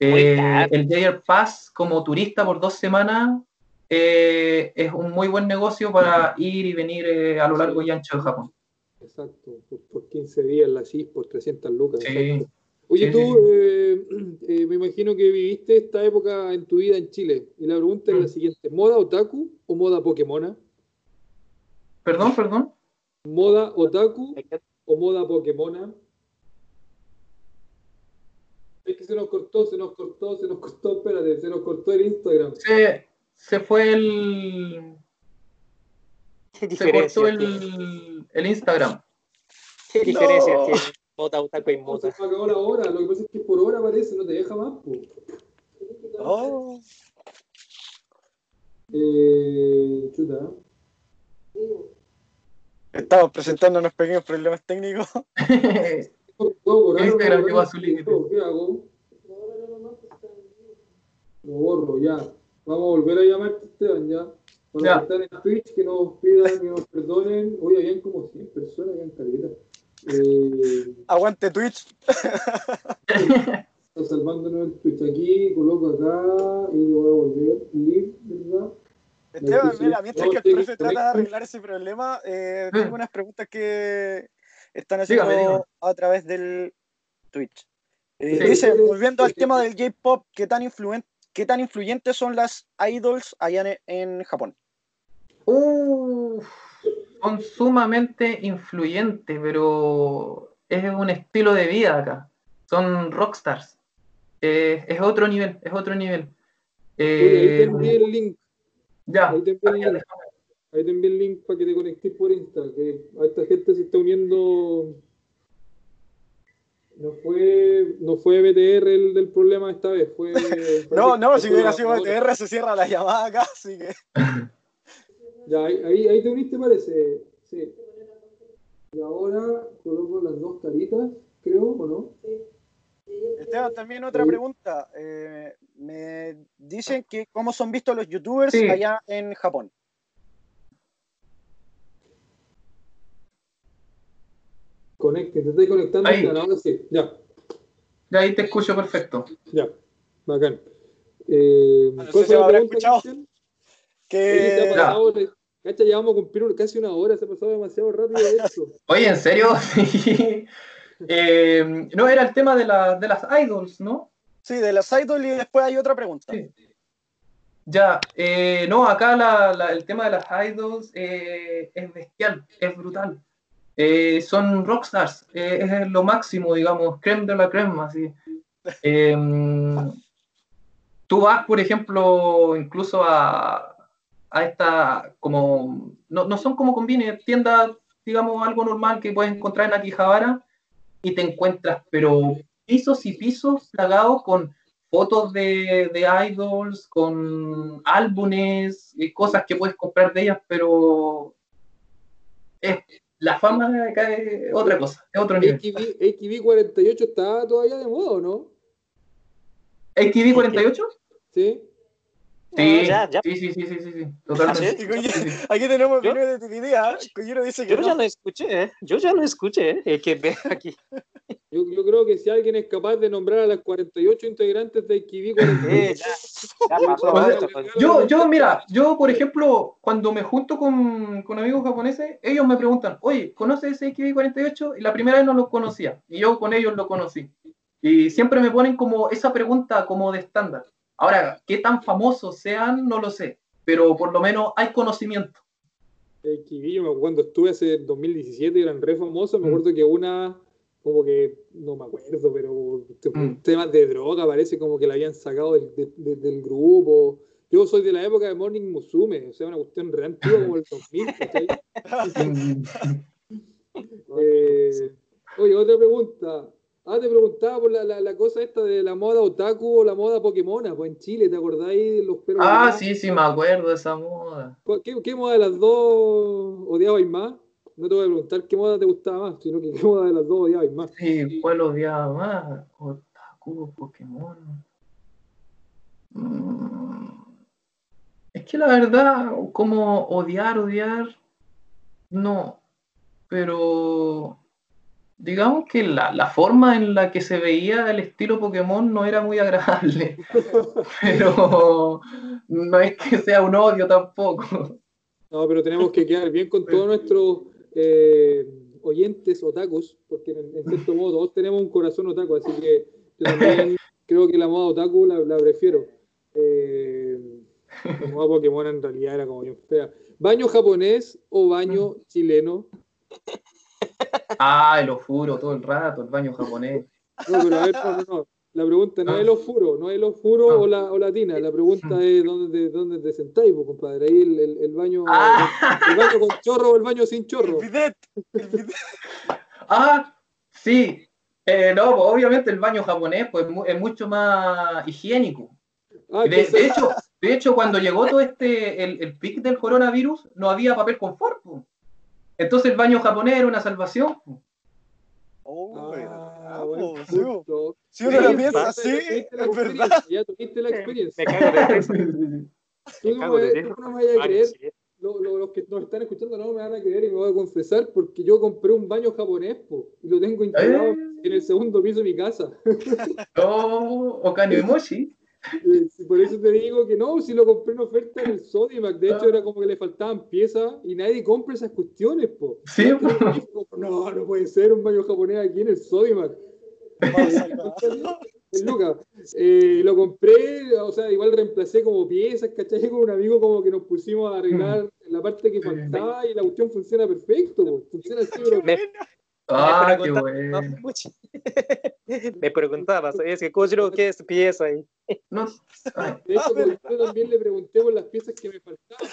[0.00, 3.42] eh, el Jair Pass como turista por dos semanas
[3.88, 7.90] eh, es un muy buen negocio para ir y venir eh, a lo largo y
[7.90, 8.52] ancho de Japón.
[9.00, 9.58] Exacto,
[9.90, 12.00] por, 15 días la CIS, por 300 lucas.
[12.90, 13.18] Oye, tú
[14.48, 17.48] me imagino que viviste esta época en tu vida en Chile.
[17.58, 18.28] Y la pregunta es la mm.
[18.28, 20.56] siguiente: ¿moda otaku o moda Pokémona?
[22.08, 22.74] Perdón, perdón.
[23.24, 24.34] ¿Moda otaku
[24.86, 25.92] o moda Pokémona?
[28.86, 31.92] Es que se nos cortó, se nos cortó, se nos cortó, espérate, se nos cortó
[31.92, 32.54] el Instagram.
[32.56, 34.96] Se, se fue el.
[36.54, 39.02] se cortó el, el Instagram.
[39.92, 40.64] ¿Qué diferencia no.
[40.64, 40.80] tiene
[41.14, 42.10] Mota, Otaku y Mota?
[42.10, 44.56] Se acabó la hora, lo que pasa es que por hora aparece, no te deja
[44.56, 44.78] más.
[44.82, 45.10] pues.
[46.20, 46.80] Oh.
[48.94, 50.50] Eh, chuta.
[52.98, 55.06] Estamos presentando unos pequeños problemas técnicos.
[56.98, 58.10] Instagram que va a su límite.
[58.28, 58.84] ¿Qué hago?
[61.44, 62.16] Lo borro, ya.
[62.66, 64.26] Vamos a volver a llamarte, Esteban, ya.
[64.72, 64.96] Cuando ya.
[64.96, 67.56] están en Twitch, que nos pidan, que nos perdonen.
[67.62, 69.50] Hoy habían como 100 personas, habían calidad.
[70.12, 70.96] Eh...
[71.06, 71.86] Aguante Twitch.
[73.06, 77.68] Está salvándonos el Twitch aquí, coloco acá y lo voy a volver.
[77.72, 78.72] Live, ¿verdad?
[79.32, 83.46] Esteban, mira, mientras que el profe trata de arreglar ese problema, eh, tengo unas preguntas
[83.48, 84.28] que
[84.72, 86.74] están haciendo a través del
[87.30, 87.66] Twitch.
[88.18, 90.62] Eh, dice, volviendo al tema del J-pop, ¿qué tan,
[91.32, 94.54] ¿qué tan influyentes son las idols allá en, Japón?
[95.46, 102.28] son sumamente influyentes, pero es un estilo de vida acá.
[102.66, 103.78] Son rockstars.
[104.40, 106.28] Eh, es otro nivel, es otro nivel.
[106.98, 108.36] Eh, el link
[109.08, 109.30] ya.
[109.30, 109.88] Ahí te, envío,
[110.72, 113.82] ahí te el link para que te conectes por Insta, que a esta gente se
[113.82, 114.94] está uniendo.
[116.96, 120.32] No fue, no fue BTR el del problema esta vez, fue.
[120.90, 123.92] no, no, si hubiera sido BTR se cierra la llamada acá, así que.
[125.46, 127.22] ya, ahí, ahí te uniste, parece.
[127.44, 127.74] Sí.
[128.92, 131.10] Y ahora coloco las dos caritas,
[131.42, 132.10] creo, ¿o no?
[132.22, 132.42] Sí.
[133.38, 134.90] Esteban, también otra pregunta.
[134.96, 139.70] Eh, me dicen que cómo son vistos los youtubers allá en Japón.
[144.96, 146.08] Conecte, te estoy conectando.
[146.08, 146.26] Ahí.
[146.26, 147.12] Ahora sí, ya.
[148.10, 149.24] Ya ahí te escucho perfecto.
[149.52, 149.68] Ya,
[150.26, 150.60] bacán.
[151.28, 153.02] Eh, no sé si habrá escuchado.
[154.08, 155.28] Que...
[155.62, 158.68] Cacha, ya vamos a cumplir casi una hora, se ha pasado demasiado rápido esto.
[158.86, 159.48] Oye, ¿en serio?
[161.06, 164.10] Eh, no, era el tema de, de, las idols, ¿no?
[164.48, 166.32] Sí, de las idols y después hay otra pregunta.
[167.66, 173.20] Ya, eh, no, acá el tema de las idols eh, es bestial, es brutal.
[174.26, 178.10] son rockstars, es lo máximo, digamos, creme de la crema, así.
[181.06, 183.76] Tú vas, por ejemplo, incluso a,
[184.30, 187.72] a esta, como, no, no son como conviene, tiendas,
[188.02, 190.42] digamos, algo normal que puedes encontrar en Akihabara,
[191.02, 192.38] y te encuentras, pero
[192.68, 194.54] pisos y pisos plagados con
[194.90, 195.90] fotos de,
[196.30, 201.34] idols, con álbumes, y cosas que puedes comprar de ellas, pero
[202.60, 202.78] es,
[203.18, 205.56] la fama es otra cosa, es otro nivel.
[205.56, 208.50] ¿AKB 48 está todavía de moda o no?
[209.96, 210.82] ¿AKB 48?
[211.32, 211.62] Sí.
[212.56, 213.20] Sí, ya, ya.
[213.22, 214.88] sí, sí, sí, sí, sí, totalmente.
[215.50, 216.14] Aquí tenemos ¿Yo?
[216.14, 216.96] de tu idea.
[217.44, 218.72] dice que yo ya no escuché, ¿eh?
[218.80, 220.00] yo ya no escuché, ¿eh?
[220.00, 220.74] que ve aquí.
[221.50, 224.96] Yo, yo, creo que si alguien es capaz de nombrar a las 48 integrantes de
[224.96, 225.94] eh,
[227.78, 232.58] yo, yo, mira, yo, por ejemplo, cuando me junto con, con amigos japoneses, ellos me
[232.58, 234.76] preguntan, oye, ¿conoces ese Kiwi 48?
[234.76, 237.30] Y la primera vez no lo conocía, y yo con ellos lo conocí.
[237.80, 240.64] Y siempre me ponen como esa pregunta como de estándar.
[240.98, 245.40] Ahora, qué tan famosos sean, no lo sé, pero por lo menos hay conocimiento.
[246.22, 249.50] El Kivillo, cuando estuve hace 2017 eran re famosos, me mm.
[249.50, 250.36] acuerdo que una,
[250.88, 252.84] como que, no me acuerdo, pero
[253.14, 253.42] mm.
[253.42, 257.20] temas de droga, parece como que la habían sacado del, del grupo.
[257.50, 260.56] Yo soy de la época de Morning Musume, o sea, una cuestión re antigua como
[260.56, 261.04] el 2000.
[264.18, 264.92] eh,
[265.38, 266.50] oye, otra pregunta.
[266.84, 270.22] Ah, te preguntaba por la, la, cosa esta de la moda otaku o la moda
[270.22, 272.42] Pokémon, pues en Chile, ¿te acordáis de los pelos?
[272.42, 274.58] Ah, sí, sí, me acuerdo de esa moda.
[274.82, 277.34] ¿Qué, qué moda de las dos odiabais más?
[277.78, 280.12] No te voy a preguntar qué moda te gustaba más, sino que qué moda de
[280.12, 280.90] las dos odiabais más.
[280.94, 282.66] Sí, ¿cuál odiaba más?
[282.76, 284.64] Otaku Pokémon.
[286.10, 287.06] Mm.
[288.32, 291.06] Es que la verdad, como odiar, odiar,
[292.10, 292.58] No,
[293.28, 294.40] pero
[295.16, 299.22] digamos que la, la, forma en la que se veía el estilo Pokémon no era
[299.22, 300.18] muy agradable.
[301.00, 302.00] pero
[302.48, 304.80] no es que sea un odio tampoco.
[305.30, 308.44] No, pero tenemos que quedar bien con todos nuestros eh,
[308.82, 312.86] oyentes otakus, porque en, cierto modo todos tenemos un corazón otaku, así que
[313.18, 313.76] yo también
[314.06, 315.86] creo que la moda otaku la, la prefiero.
[316.34, 317.18] Eh,
[317.84, 319.92] la moda Pokémon en realidad era como bien fea.
[320.18, 322.66] ¿Baño japonés o baño chileno?
[324.38, 326.84] Ah, el ofuro todo el rato, el baño japonés.
[327.28, 330.04] No, pero a ver, no, no, La pregunta no, es el ofuro, no es el
[330.04, 331.38] ofuro o, la, o la tina.
[331.38, 334.06] La pregunta es dónde, dónde te sentáis, pues, compadre.
[334.06, 335.80] Ahí el, el, el baño, ah.
[335.90, 337.60] el, baño con chorro o el baño sin chorro.
[337.60, 337.96] El bidet.
[338.32, 338.76] El bidet.
[339.68, 340.16] Ah,
[340.50, 341.06] sí.
[341.44, 345.50] Eh, no, pues, obviamente el baño japonés pues, es mucho más higiénico.
[346.10, 346.90] Ah, de, de, hecho,
[347.20, 351.42] de hecho, cuando llegó todo este, el, el pic del coronavirus, no había papel confort.
[351.42, 351.62] Pues.
[352.38, 354.16] Entonces el baño japonés era una salvación.
[355.42, 355.94] Oh,
[356.48, 356.94] ah, bueno,
[357.90, 360.04] si, uno lo piensa así, es verdad.
[360.08, 361.24] Ya tuviste la experiencia.
[361.26, 361.94] Me cago de risa.
[363.02, 364.74] Tú no, me, no me vayas a creer.
[365.00, 367.90] los que nos están escuchando no me van a creer y me voy a confesar
[367.92, 370.96] porque yo compré un baño japonés po, y lo tengo instalado ¿Eh?
[371.22, 372.50] en el segundo piso de mi casa.
[373.36, 375.14] Oh, Okano Emoshi.
[376.06, 379.10] Por eso te digo que no, si lo compré en oferta en el Sodimac, de
[379.10, 382.58] hecho era como que le faltaban piezas y nadie compra esas cuestiones, po.
[382.74, 382.90] Sí,
[383.76, 386.36] No, no puede ser un baño japonés aquí en el Sodimac.
[388.64, 388.98] Luca,
[389.36, 392.88] eh, lo compré, o sea, igual reemplacé como piezas, ¿cachai?
[392.88, 395.12] Con un amigo como que nos pusimos a arreglar mm.
[395.12, 398.62] la parte que faltaba y la cuestión funciona perfecto, funciona así, pero...
[399.48, 400.60] Ah, qué bueno.
[402.40, 404.84] Me preguntaba, es que Kojiro, ¿qué es pieza ahí?
[405.30, 405.46] No.
[406.26, 406.54] De hecho,
[406.90, 409.08] yo también le pregunté por las piezas que me faltaban,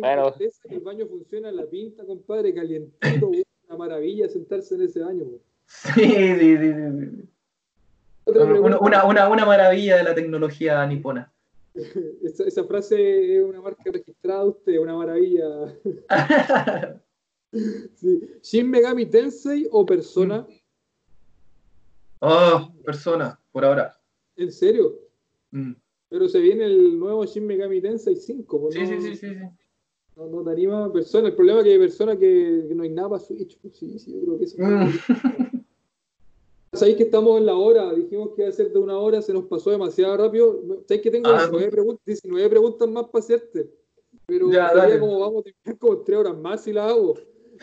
[0.00, 0.34] pero bueno.
[0.70, 3.30] el baño funciona, la pinta, compadre, calientito,
[3.68, 5.24] una maravilla sentarse en ese baño.
[5.66, 7.28] Sí, sí, sí, sí.
[8.26, 11.32] Una, una, una, una, maravilla de la tecnología nipona.
[12.22, 15.74] Esa, esa frase es una marca registrada usted, una maravilla.
[17.52, 18.20] Sí.
[18.42, 20.46] ¿Shin Megami Tensei o Persona?
[22.20, 23.98] Oh, Persona, por ahora.
[24.36, 24.98] ¿En serio?
[25.50, 25.72] Mm.
[26.08, 28.68] Pero se viene el nuevo Shin Megami Tensei 5.
[28.70, 29.36] Sí, sí, sí, sí,
[30.16, 31.28] No, no te anima Persona.
[31.28, 33.58] El problema es que hay personas que, que no hay nada para Switch.
[33.60, 34.56] Pues sí, sí, yo creo que eso.
[34.58, 35.60] Mm.
[36.72, 39.32] Sabéis que estamos en la hora, dijimos que iba a ser de una hora, se
[39.32, 40.62] nos pasó demasiado rápido.
[40.86, 43.70] Sabéis que tengo 19, ah, preguntas, 19 preguntas más para hacerte.
[44.26, 44.70] Pero ya,
[45.00, 47.16] como vamos a tener como tres horas más si la hago.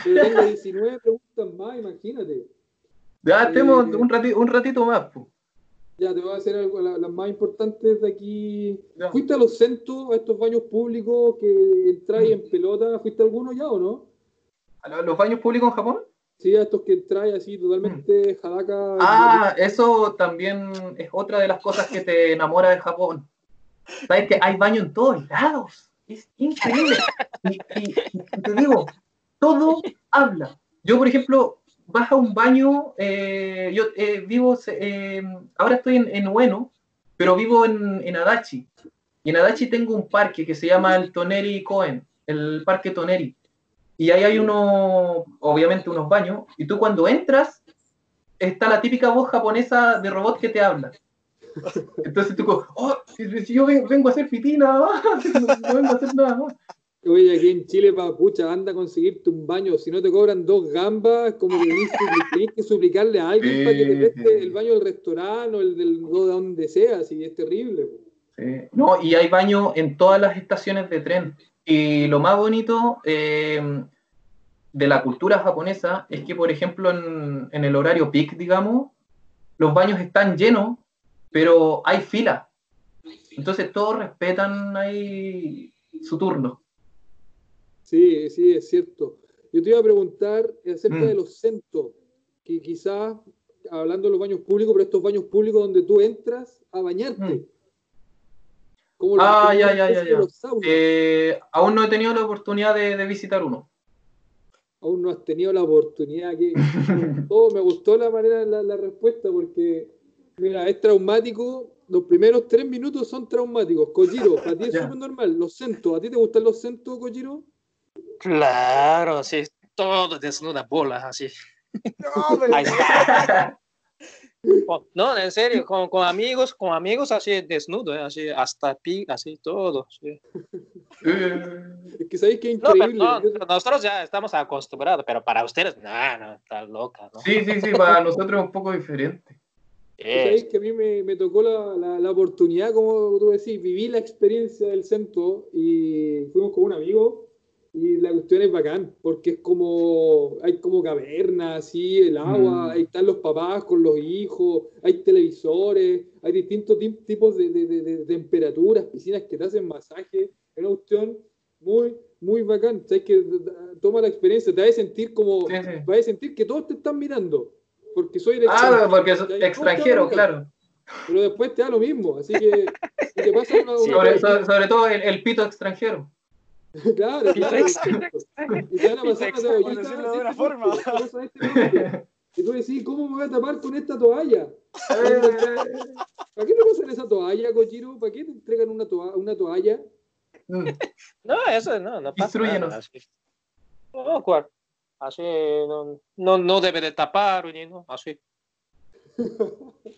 [0.03, 2.47] Pero tengo 19 preguntas más, imagínate.
[3.23, 5.07] Ya tenemos eh, un, ratito, un ratito más.
[5.97, 8.79] Ya, te voy a hacer algo, las más importantes de aquí.
[9.11, 12.99] ¿Fuiste a los centros, a estos baños públicos que entráis en pelota?
[12.99, 14.05] ¿Fuiste a alguno ya o no?
[14.81, 15.99] ¿A los baños públicos en Japón?
[16.37, 18.97] Sí, a estos que entráis así totalmente mm.
[18.99, 23.27] Ah, eso también es otra de las cosas que te enamora de Japón.
[24.07, 25.89] Sabes que hay baño en todos lados.
[26.07, 26.97] Es increíble.
[27.43, 28.85] y te digo,
[29.39, 29.81] todo
[30.11, 30.57] habla.
[30.83, 35.23] Yo, por ejemplo, vas a un baño, eh, yo eh, vivo, eh,
[35.57, 36.71] ahora estoy en, en, Ueno,
[37.15, 38.67] pero vivo en, en, Adachi.
[39.23, 43.35] Y en Adachi tengo un parque que se llama el Toneri Cohen, el Parque Toneri.
[43.97, 47.63] Y ahí hay uno, obviamente unos baños, y tú cuando entras,
[48.37, 50.91] está la típica voz japonesa de robot que te habla.
[52.03, 52.97] Entonces tú, oh,
[53.47, 54.73] yo vengo, a hacer pitina,
[55.61, 56.53] no vengo a hacer nada más.
[57.07, 59.77] Oye, aquí en Chile, pucha, anda a conseguirte un baño.
[59.77, 61.69] Si no te cobran dos gambas, como que
[62.33, 65.77] tienes que suplicarle a alguien para que te preste el baño del restaurante o el
[65.77, 67.87] del de donde sea, si es terrible.
[68.73, 71.35] No, y hay baño en todas las estaciones de tren.
[71.65, 73.83] Y lo más bonito eh,
[74.73, 78.91] de la cultura japonesa es que, por ejemplo, en, en el horario peak, digamos,
[79.57, 80.77] los baños están llenos,
[81.31, 82.49] pero hay fila.
[83.31, 86.61] Entonces todos respetan ahí su turno.
[87.87, 89.17] Sí, sí, es cierto.
[89.53, 91.07] Yo te iba a preguntar acerca mm.
[91.07, 91.91] de los centros,
[92.43, 93.15] que quizás,
[93.71, 97.47] hablando de los baños públicos, pero estos baños públicos donde tú entras a bañarte.
[98.99, 99.17] Mm.
[99.21, 100.19] ah, ya, ya, ya, ya.
[100.63, 103.69] Eh, aún no he tenido la oportunidad de, visitar uno.
[104.81, 106.37] Aún no has tenido la oportunidad.
[106.37, 106.53] Que,
[107.29, 109.87] oh, me gustó la manera de la, respuesta porque,
[110.39, 111.71] mira, es traumático.
[111.87, 113.91] Los primeros tres minutos son traumáticos.
[113.93, 115.39] Kojiro, a ti es súper normal.
[115.39, 117.45] Los centros, ¿a ti te gustan los centros, Kojiro?
[118.19, 119.43] Claro, sí,
[119.75, 121.27] todo desnuda bolas así.
[121.97, 122.53] No, pero...
[124.93, 127.99] No, en serio, con, con, amigos, con amigos así desnudo, ¿eh?
[127.99, 129.87] así hasta pi, así todo.
[129.89, 130.21] Sí.
[131.99, 133.03] es que sabéis que increíble.
[133.47, 137.09] nosotros ya estamos acostumbrados, pero para ustedes, no, no, está loca.
[137.13, 137.19] ¿no?
[137.21, 139.37] Sí, sí, sí, para nosotros es un poco diferente.
[139.99, 143.87] Sabéis que a mí me, me tocó la, la, la, oportunidad, como tú decís, viví
[143.87, 147.26] la experiencia del centro y fuimos con un amigo
[147.73, 152.69] y la cuestión es bacán, porque es como, hay como cavernas, así, el agua, mm.
[152.69, 158.05] ahí están los papás con los hijos, hay televisores, hay distintos tipos de, de, de,
[158.05, 161.17] temperaturas, piscinas que te hacen masaje, es una cuestión
[161.59, 163.23] muy, muy bacán, sabes que
[163.81, 165.47] toma la experiencia, te vas a sentir como,
[165.85, 167.53] vas a sentir que todos te están mirando,
[167.93, 170.47] porque soy Ah, porque es extranjero, claro.
[171.05, 172.65] Pero después te da lo mismo, así que
[173.13, 176.09] te pasa una, sobre, sobre, todo el, el pito extranjero.
[176.95, 177.57] Claro, claro.
[178.71, 180.75] Y te van a pasar la de una forma.
[182.35, 184.47] Y tú decís, ¿cómo me voy a tapar con esta toalla?
[184.87, 187.97] ¿Para qué te pasan esa toalla, Cochiro?
[187.97, 189.15] ¿Para qué te entregan una, toalla?
[189.15, 189.79] Una toalla?
[190.47, 192.77] No, eso no, no pasa nada.
[192.77, 192.99] Así.
[193.91, 194.47] No, cual.
[194.99, 197.85] Así no, no, no debe de tapar, ¿no?
[197.87, 198.19] Así.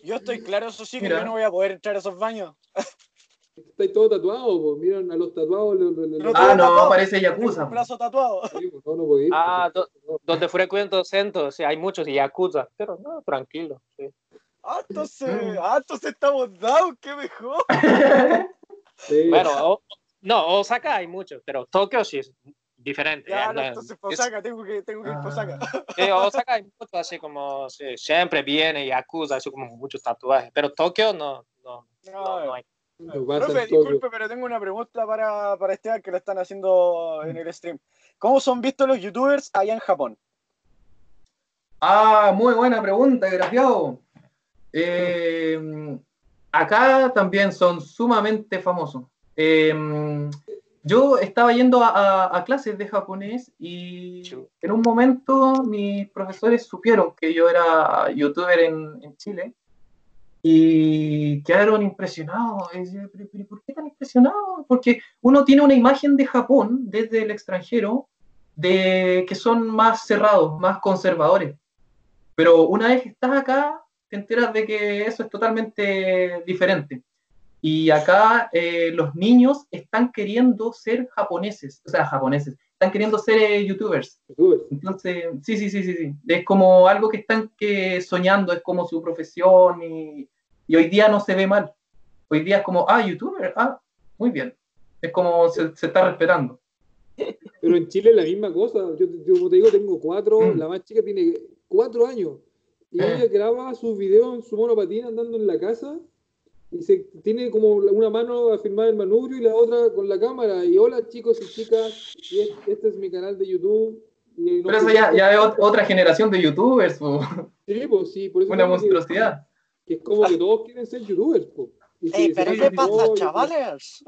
[0.02, 2.54] Yo estoy claro, eso sí, que yo no voy a poder entrar a esos baños.
[3.68, 4.78] Estáis todos tatuados, pues.
[4.78, 5.78] Miran a los tatuados.
[6.34, 7.64] ah, no, parece Yakuza.
[7.64, 8.42] Un brazo tatuado.
[8.48, 9.30] Sí, pues, no, no podéis.
[9.32, 9.88] Ah, do,
[10.22, 13.80] donde frecuento centro, sí, hay muchos Yakuza, pero no, tranquilo.
[13.96, 14.08] Sí.
[14.62, 15.58] Ah, entonces, mm.
[15.60, 17.64] ah, entonces estamos dados, qué mejor.
[18.96, 19.28] sí.
[19.28, 19.82] Bueno, o,
[20.20, 22.32] no, Osaka hay muchos, pero Tokio sí es
[22.76, 23.30] diferente.
[23.30, 25.58] Ya, no, entonces Osaka, tengo que, tengo que ir a Osaka.
[25.96, 30.72] Sí, Osaka hay muchos así como, sí, siempre viene Yakuza, así como muchos tatuajes, pero
[30.72, 32.64] Tokio no, no, no, no hay.
[33.08, 37.52] Profe, disculpe, pero tengo una pregunta para, para Esteban que lo están haciendo en el
[37.52, 37.78] stream.
[38.18, 40.18] ¿Cómo son vistos los youtubers allá en Japón?
[41.80, 43.66] Ah, muy buena pregunta, gracias.
[44.72, 45.98] Eh,
[46.52, 49.04] acá también son sumamente famosos.
[49.34, 49.74] Eh,
[50.82, 54.22] yo estaba yendo a, clases de japonés y
[54.60, 59.54] en un momento mis profesores supieron que yo era youtuber en, en Chile
[60.42, 62.68] y quedaron impresionados.
[62.72, 64.64] ¿Pero, por qué tan impresionados?
[64.66, 68.08] Porque uno tiene una imagen de Japón desde el extranjero
[68.56, 71.56] de que son más cerrados, más conservadores.
[72.34, 77.02] Pero una vez que estás acá, te enteras de que eso es totalmente diferente.
[77.60, 83.38] Y acá eh, los niños están queriendo ser japoneses, o sea, japoneses, están queriendo ser
[83.38, 84.18] eh, youtubers.
[84.70, 86.14] Entonces, sí, sí, sí, sí, sí.
[86.26, 90.26] Es como algo que están que soñando, es como su profesión y,
[90.66, 91.70] y, hoy día no se ve mal.
[92.28, 93.78] Hoy día es como, ah, youtuber, ah,
[94.16, 94.56] muy bien.
[95.02, 96.58] Es como se, se está respetando.
[97.60, 98.78] Pero en Chile es la misma cosa.
[98.98, 100.58] Yo, yo como te digo, tengo cuatro, mm.
[100.58, 101.34] la más chica tiene
[101.68, 102.38] cuatro años.
[102.90, 106.00] Y ella graba sus videos en su monopatín andando en la casa
[106.72, 110.20] y se tiene como una mano a filmar el manubrio y la otra con la
[110.20, 110.64] cámara.
[110.64, 112.40] Y hola chicos y chicas, y
[112.70, 114.02] este, es mi canal de YouTube.
[114.36, 116.98] Pero eso ya, ya, es otra generación de youtubers.
[117.66, 118.52] Sí, pues sí, por eso.
[118.52, 119.46] Una monstruosidad.
[119.84, 121.46] Que, es como que todos quieren ser youtubers.
[122.12, 124.04] Ey, pero ¿qué pasa, chavales?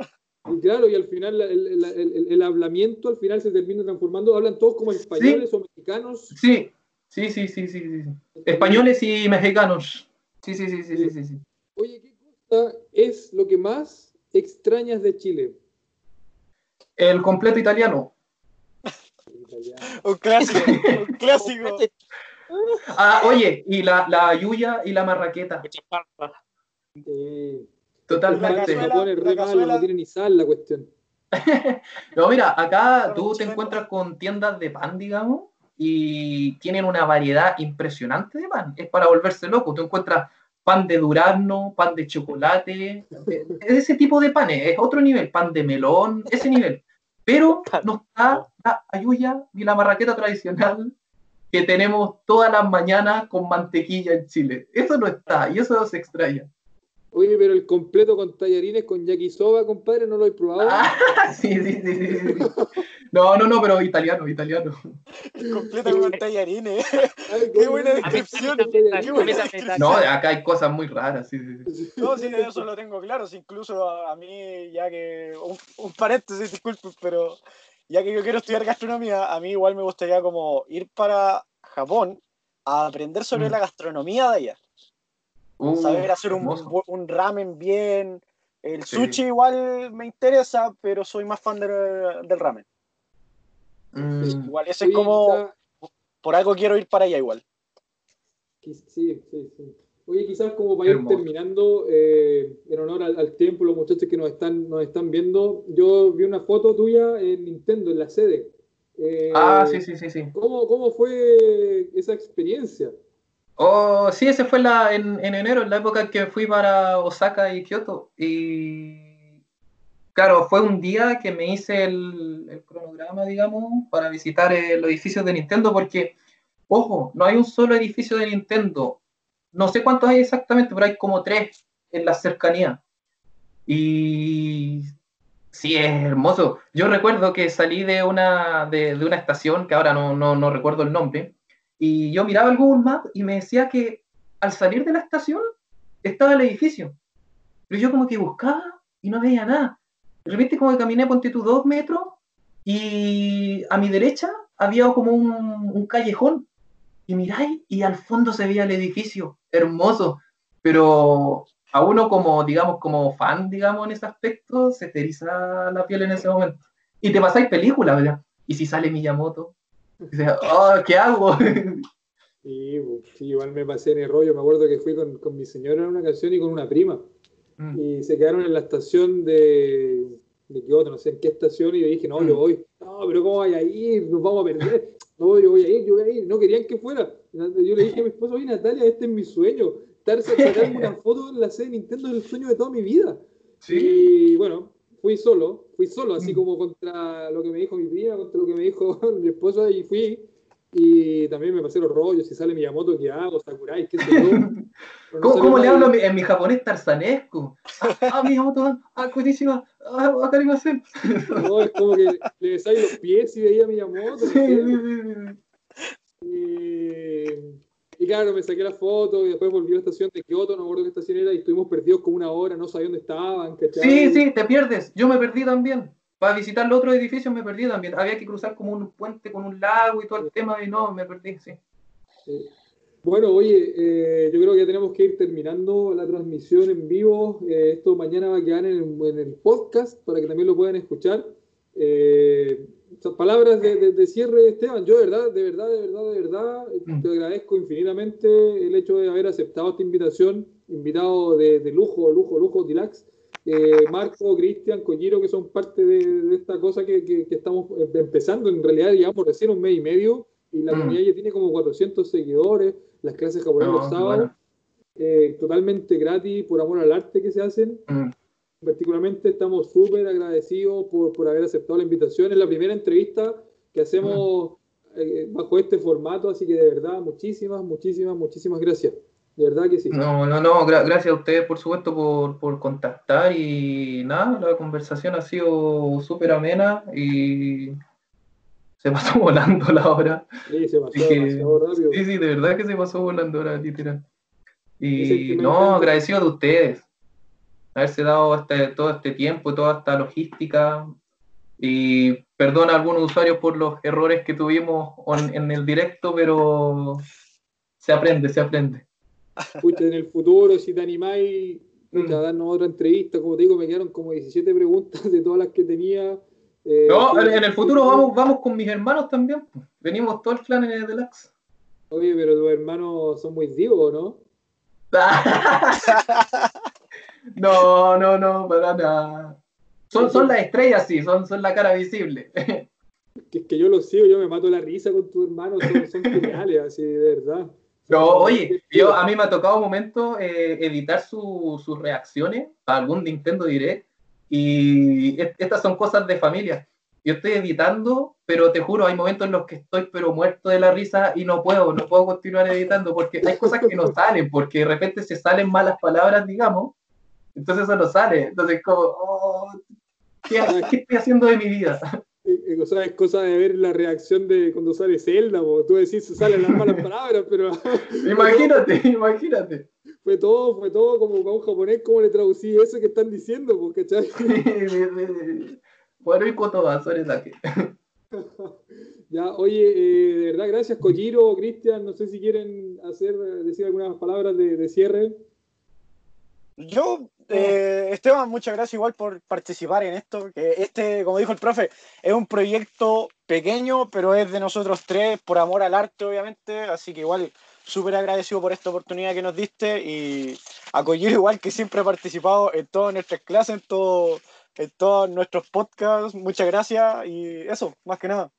[0.51, 4.59] Y claro, y al final el, el, el, hablamiento al final se termina transformando, hablan
[4.59, 6.29] todos como españoles o mexicanos.
[6.41, 6.71] Sí,
[7.09, 8.05] sí, sí, sí, sí, sí.
[8.45, 10.09] Españoles y mexicanos.
[10.43, 11.25] Sí, sí, sí, sí, sí, sí.
[11.25, 11.39] sí.
[12.53, 15.55] Oye, ¿qué es lo que más extrañas de Chile?
[16.97, 18.13] El completo italiano.
[20.05, 20.59] un clásico,
[21.09, 21.79] un clásico.
[22.89, 25.63] Ah, oye, y la, la yuya y la marraqueta.
[28.07, 28.77] Totalmente.
[28.77, 30.87] no tiene ni sal la cuestión.
[32.17, 35.45] no, mira, acá tú te encuentras con tiendas de pan, digamos,
[35.79, 38.75] y tienen una variedad impresionante de pan.
[38.77, 39.73] Es para volverse loco.
[39.73, 40.29] Tú encuentras
[40.65, 43.07] pan de durazno, pan de chocolate,
[43.61, 46.83] ese tipo de panes, es otro nivel, pan de melón, ese nivel.
[47.25, 50.93] Pero no está la ayuya ni la marraqueta tradicional
[51.51, 54.69] que tenemos todas las mañanas con mantequilla en Chile.
[54.73, 56.45] Eso no está y eso se extraña.
[57.15, 60.71] Oye, pero el completo con tallarines con yakisoba, compadre, ¿no lo he probado?
[60.73, 60.95] Ah,
[61.39, 62.35] sí, sí, sí, sí,
[63.11, 64.73] No, no, no, pero italiano, italiano.
[65.35, 66.87] El completo con tallarines.
[67.53, 68.57] Qué buena descripción.
[69.79, 73.27] No, acá hay cosas muy raras, sí, sí, No, sí, eso lo tengo claro.
[73.31, 75.35] incluso a, mí, ya que.
[75.45, 77.37] Un, un paréntesis, disculpe, pero
[77.89, 82.23] ya que yo quiero estudiar gastronomía, a mí igual me gustaría como ir para Japón
[82.65, 83.53] a aprender sobre mm.
[83.53, 84.57] la gastronomía de allá.
[85.71, 86.49] Uh, saber hacer un,
[86.87, 88.21] un, ramen bien.
[88.63, 92.65] El sushi igual me interesa, pero soy más fan del, del ramen.
[93.93, 94.47] Mm.
[94.47, 95.53] Igual ese es como...
[96.21, 97.45] Por algo quiero ir para allá igual.
[98.61, 99.77] Sí, sí, sí.
[100.07, 104.29] Oye, quizás como para ir terminando, eh, en honor al, tiempo, los muchachos que nos
[104.29, 108.51] están, nos están viendo, yo vi una foto tuya en Nintendo, en la sede.
[108.99, 110.25] Eh, ah, sí, sí, sí, sí.
[110.33, 112.93] ¿cómo, ¿Cómo fue esa experiencia?
[113.57, 117.55] Oh, sí, ese fue la, en, en, enero, en la época que fui para Osaka
[117.55, 118.11] y Kyoto.
[118.17, 119.43] Y
[120.13, 125.23] claro, fue un día que me hice el, el cronograma, digamos, para visitar el edificio
[125.23, 126.17] de Nintendo, porque,
[126.69, 129.03] ojo, no hay un solo edificio de Nintendo
[129.53, 132.83] no sé cuántos hay exactamente, pero hay como tres en la cercanía.
[133.67, 134.85] Y
[135.51, 136.59] sí, es hermoso.
[136.73, 140.93] Yo recuerdo que salí de una, de, una estación, que ahora no, no, recuerdo el
[140.93, 141.35] nombre,
[141.85, 144.05] y yo miraba el Google Maps y me decía que
[144.39, 145.41] al salir de la estación
[146.05, 146.95] estaba el edificio.
[147.67, 148.63] Pero yo como que buscaba
[149.01, 149.81] y no veía nada.
[150.25, 152.03] De repente como que caminé, ponte tú, dos metros
[152.63, 156.47] y a mi derecha había como un, callejón
[157.09, 160.21] y miráis y al fondo se veía el edificio, hermoso,
[160.61, 166.03] pero a uno como, digamos, como fan, digamos, en ese aspecto, se te la piel
[166.03, 166.65] en ese momento.
[167.01, 168.23] Y te pasáis películas, ¿verdad?
[168.47, 169.57] Y si sale Miyamoto,
[170.53, 171.37] oh, ¿qué hago?
[172.45, 172.81] Sí,
[173.21, 175.91] igual me pasé en el rollo, me acuerdo que fui con, con mi señora en
[175.91, 177.01] una ocasión y con una prima,
[177.57, 177.81] mm.
[177.81, 180.05] y se quedaron en la estación de,
[180.49, 182.37] de Kioto, no sé en qué estación, y yo dije, no, yo mm.
[182.37, 184.09] voy, no, pero ¿cómo vaya a ir?
[184.09, 184.93] Nos vamos a perder
[185.23, 187.15] no, yo voy a ir, yo voy a ir, no querían que fuera.
[187.33, 187.47] Yo
[187.77, 191.31] le dije a mi esposo, oye Natalia, este es mi sueño, estar sacando una foto
[191.31, 193.17] en la sede de Nintendo es el sueño de toda mi vida.
[193.61, 193.79] ¿Sí?
[193.79, 194.73] Y bueno,
[195.03, 196.35] fui solo, fui solo, así mm.
[196.35, 199.69] como contra lo que me dijo mi prima, contra lo que me dijo mi esposa,
[199.69, 200.19] y fui.
[200.75, 203.39] Y también me pasé los rollos, si sale Miyamoto, ¿qué hago?
[203.41, 204.31] Sakurai, ¿qué sé yo?
[205.21, 207.59] ¿Cómo, ¿cómo le hablo en mi japonés tarzanesco?
[208.01, 210.83] Ah, Miyamoto, ah, buenísima, ah, akarimasen.
[211.29, 214.19] No, es como que le salí los pies y veía a Miyamoto.
[214.29, 214.59] Sí,
[216.23, 217.27] y,
[218.03, 220.63] y claro, me saqué la foto y después volví a la estación de Kioto, no
[220.63, 223.57] recuerdo qué estación era, y estuvimos perdidos como una hora, no sabía dónde estaban.
[223.75, 224.93] Sí, sí, te pierdes.
[224.95, 225.91] Yo me perdí también
[226.23, 227.99] para visitar los otros edificios me perdí también.
[227.99, 230.93] Había que cruzar como un puente con un lago y todo el tema y no,
[230.93, 231.51] me perdí, sí.
[233.03, 237.41] Bueno, oye, eh, yo creo que ya tenemos que ir terminando la transmisión en vivo.
[237.49, 241.27] Eh, esto mañana va a quedar en, el podcast para que también lo puedan escuchar.
[241.75, 242.69] Eh,
[243.17, 244.85] palabras de, cierre, Esteban.
[244.85, 247.03] Yo de verdad, de verdad, de verdad, de verdad, mm.
[247.03, 252.65] te agradezco infinitamente el hecho de haber aceptado esta invitación, invitado de, lujo, lujo, lujo,
[252.65, 253.07] Dilax.
[253.45, 258.49] Eh, Marco, Cristian, Colliro, que son parte de, esta cosa que, estamos empezando.
[258.49, 260.79] En realidad, llevamos recién un mes y medio y la mm.
[260.79, 262.75] comunidad ya tiene como 400 seguidores.
[263.03, 264.31] Las clases japonesas los sábados,
[264.95, 267.81] eh, totalmente gratis, por amor al arte que se hacen.
[268.65, 272.31] Particularmente estamos súper agradecidos por, por, haber aceptado la invitación.
[272.31, 273.35] Es la primera entrevista
[273.73, 274.53] que hacemos
[274.97, 278.93] eh, bajo este formato, así que de verdad, muchísimas, muchísimas, muchísimas gracias.
[279.37, 279.89] De verdad que sí.
[279.89, 285.15] No, no, no, gracias a ustedes por supuesto por, por contactar y nada, la conversación
[285.15, 287.71] ha sido súper amena y
[288.77, 290.27] se pasó volando la hora.
[290.51, 291.93] Sí, se pasó rápido.
[291.93, 294.05] Sí, sí, de verdad que se pasó volando la hora, literal.
[294.79, 296.85] Y no, agradecido de ustedes,
[297.75, 300.87] haberse dado este, todo este tiempo, toda esta logística.
[301.59, 304.95] Y perdón a algunos usuarios por los errores que tuvimos
[305.33, 306.99] en el directo, pero
[307.79, 308.87] se aprende, se aprende.
[309.55, 311.59] Escucha, en el futuro, si te animáis
[311.95, 315.49] a darnos otra entrevista, como te digo, me quedaron como 17 preguntas de todas las
[315.49, 316.19] que tenía.
[316.65, 319.47] Eh, no, en el futuro vamos, vamos con mis hermanos también.
[319.81, 321.33] Venimos todo el clan en el Deluxe.
[321.89, 324.17] Oye, pero tus hermanos son muy divos, ¿no?
[327.37, 329.39] no, no, no, para nada.
[329.89, 332.33] Son, son las estrellas, sí, son, son la cara visible.
[333.31, 335.87] que es que yo lo sigo, yo me mato la risa con tus hermanos, son,
[335.89, 337.47] son geniales, así, de verdad.
[337.89, 342.77] Pero oye, yo, a mí me ha tocado un momento eh, editar sus reacciones a
[342.77, 343.87] algún Nintendo Direct
[344.31, 346.67] y estas son cosas de familia.
[347.05, 350.61] Yo estoy editando, pero te juro, hay momentos en los que estoy pero muerto de
[350.61, 354.31] la risa y no puedo, no puedo continuar editando porque hay cosas que no salen,
[354.31, 356.75] porque de repente se salen malas palabras, digamos,
[357.35, 358.29] entonces eso no sale.
[358.29, 359.51] Entonces como, oh,
[360.29, 360.41] ¿qué,
[360.71, 361.81] ¿qué estoy haciendo de mi vida?
[362.61, 366.43] o sea, es cosa de ver la reacción de cuando sale Zelda, tú decís, salen
[366.43, 367.51] las malas palabras, pero...
[368.11, 369.69] imagínate, imagínate.
[370.03, 373.59] Fue todo, fue todo como para un japonés, ¿cómo le traducí eso que están diciendo?
[373.59, 374.09] Pues, ¿cachai?
[376.01, 376.31] bueno, y
[377.11, 377.31] aquí.
[379.09, 383.97] Ya, oye, eh, de verdad, gracias, Kojiro, Cristian, no sé si quieren hacer, decir algunas
[383.97, 385.15] palabras de, de cierre.
[386.57, 390.31] Yo eh, Esteban, muchas gracias igual por participar en esto.
[390.33, 391.71] Que este, como dijo el profe,
[392.03, 396.61] es un proyecto pequeño, pero es de nosotros tres, por amor al arte, obviamente.
[396.61, 397.33] Así que igual
[397.65, 400.39] súper agradecido por esta oportunidad que nos diste y
[400.73, 404.21] a Kojiro igual que siempre ha participado en todas nuestras clases, en, todo,
[404.57, 406.15] en todos nuestros podcasts.
[406.15, 408.31] Muchas gracias y eso, más que nada.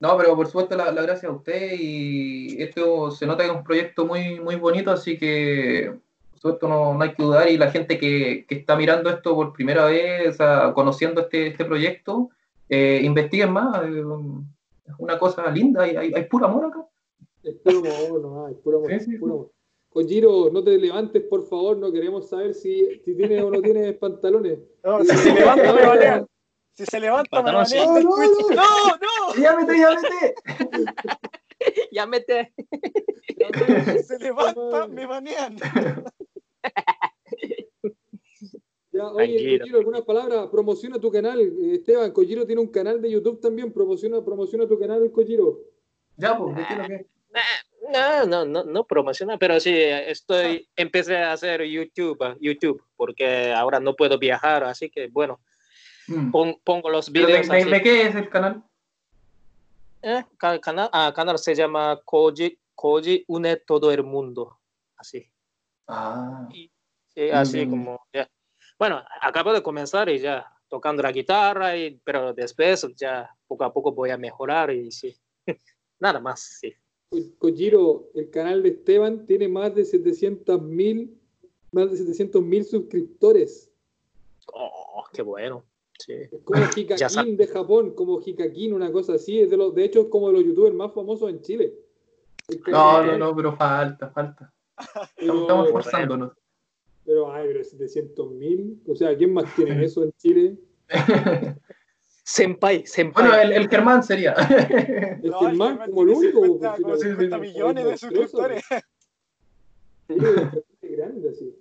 [0.00, 3.64] No, pero por supuesto la, gracias a usted y esto se nota que es un
[3.64, 5.98] proyecto muy, muy bonito, así que
[6.44, 10.36] supuesto no, hay que dudar y la gente que, está mirando esto por primera vez,
[10.74, 12.28] conociendo este, este proyecto,
[12.68, 16.86] eh, investiguen más, es una cosa linda, hay, hay, puro amor acá.
[17.42, 19.50] Es puro amor, no hay puro amor, puro amor.
[19.88, 23.94] Kojiro, no te levantes, por favor, no queremos saber si, si tienes o no tienes
[23.98, 24.58] pantalones.
[24.82, 26.26] No, si se levanta, me banean.
[26.76, 27.86] Si se levanta, me banean.
[27.86, 29.40] No, no, no, no.
[29.40, 30.34] Ya mete, ya mete.
[31.92, 32.52] ya mete.
[33.92, 35.56] Si se levanta, me banean.
[38.94, 40.48] Ya, oye, Kojiro, ¿alguna palabra?
[40.48, 41.40] Promociona tu canal.
[41.40, 43.72] Eh, Esteban, Kojiro tiene un canal de YouTube también.
[43.72, 45.58] Promociona, promociona tu canal, Kojiro.
[46.16, 47.06] Ya, pues, ¿de qué lo que?
[47.92, 53.80] No, no, no, no promociona, pero sí, estoy, empecé a hacer YouTube, YouTube, porque ahora
[53.80, 55.40] no puedo viajar, así que bueno,
[56.06, 56.30] mm.
[56.64, 57.48] pongo los videos.
[57.48, 58.62] De, qué es el canal?
[60.02, 64.58] Eh, canal, ah, canal se llama Koji, Koji Une Todo el Mundo,
[64.96, 65.30] así.
[65.86, 66.48] Ah.
[66.50, 68.28] sí, así como, ya.
[68.78, 73.72] Bueno, acabo de comenzar y ya tocando la guitarra, y, pero después ya poco a
[73.72, 75.16] poco voy a mejorar y sí,
[76.00, 76.74] nada más, sí.
[77.38, 81.20] Kojiro, el canal de Esteban tiene más de 700 mil
[81.74, 83.70] más de 700 mil suscriptores.
[84.52, 85.64] Oh, qué bueno.
[86.08, 89.40] Es como Hikakin de Japón, como Hikakin, una cosa así.
[89.40, 91.74] Es de, los, de hecho, es como de los youtubers más famosos en Chile.
[92.68, 94.53] No, no, no, pero falta, falta.
[95.16, 96.32] Estamos, forzándonos.
[97.04, 98.80] Pero, ay, pero 700 mil.
[98.86, 100.56] O sea, ¿quién más tiene eso en Chile?
[102.24, 103.28] Senpai, senpai.
[103.28, 104.32] Bueno, el, el Germán sería.
[105.22, 106.42] El no, Germán como el único.
[106.44, 108.64] 50, 50 millones de suscriptores.
[110.80, 111.54] grande así.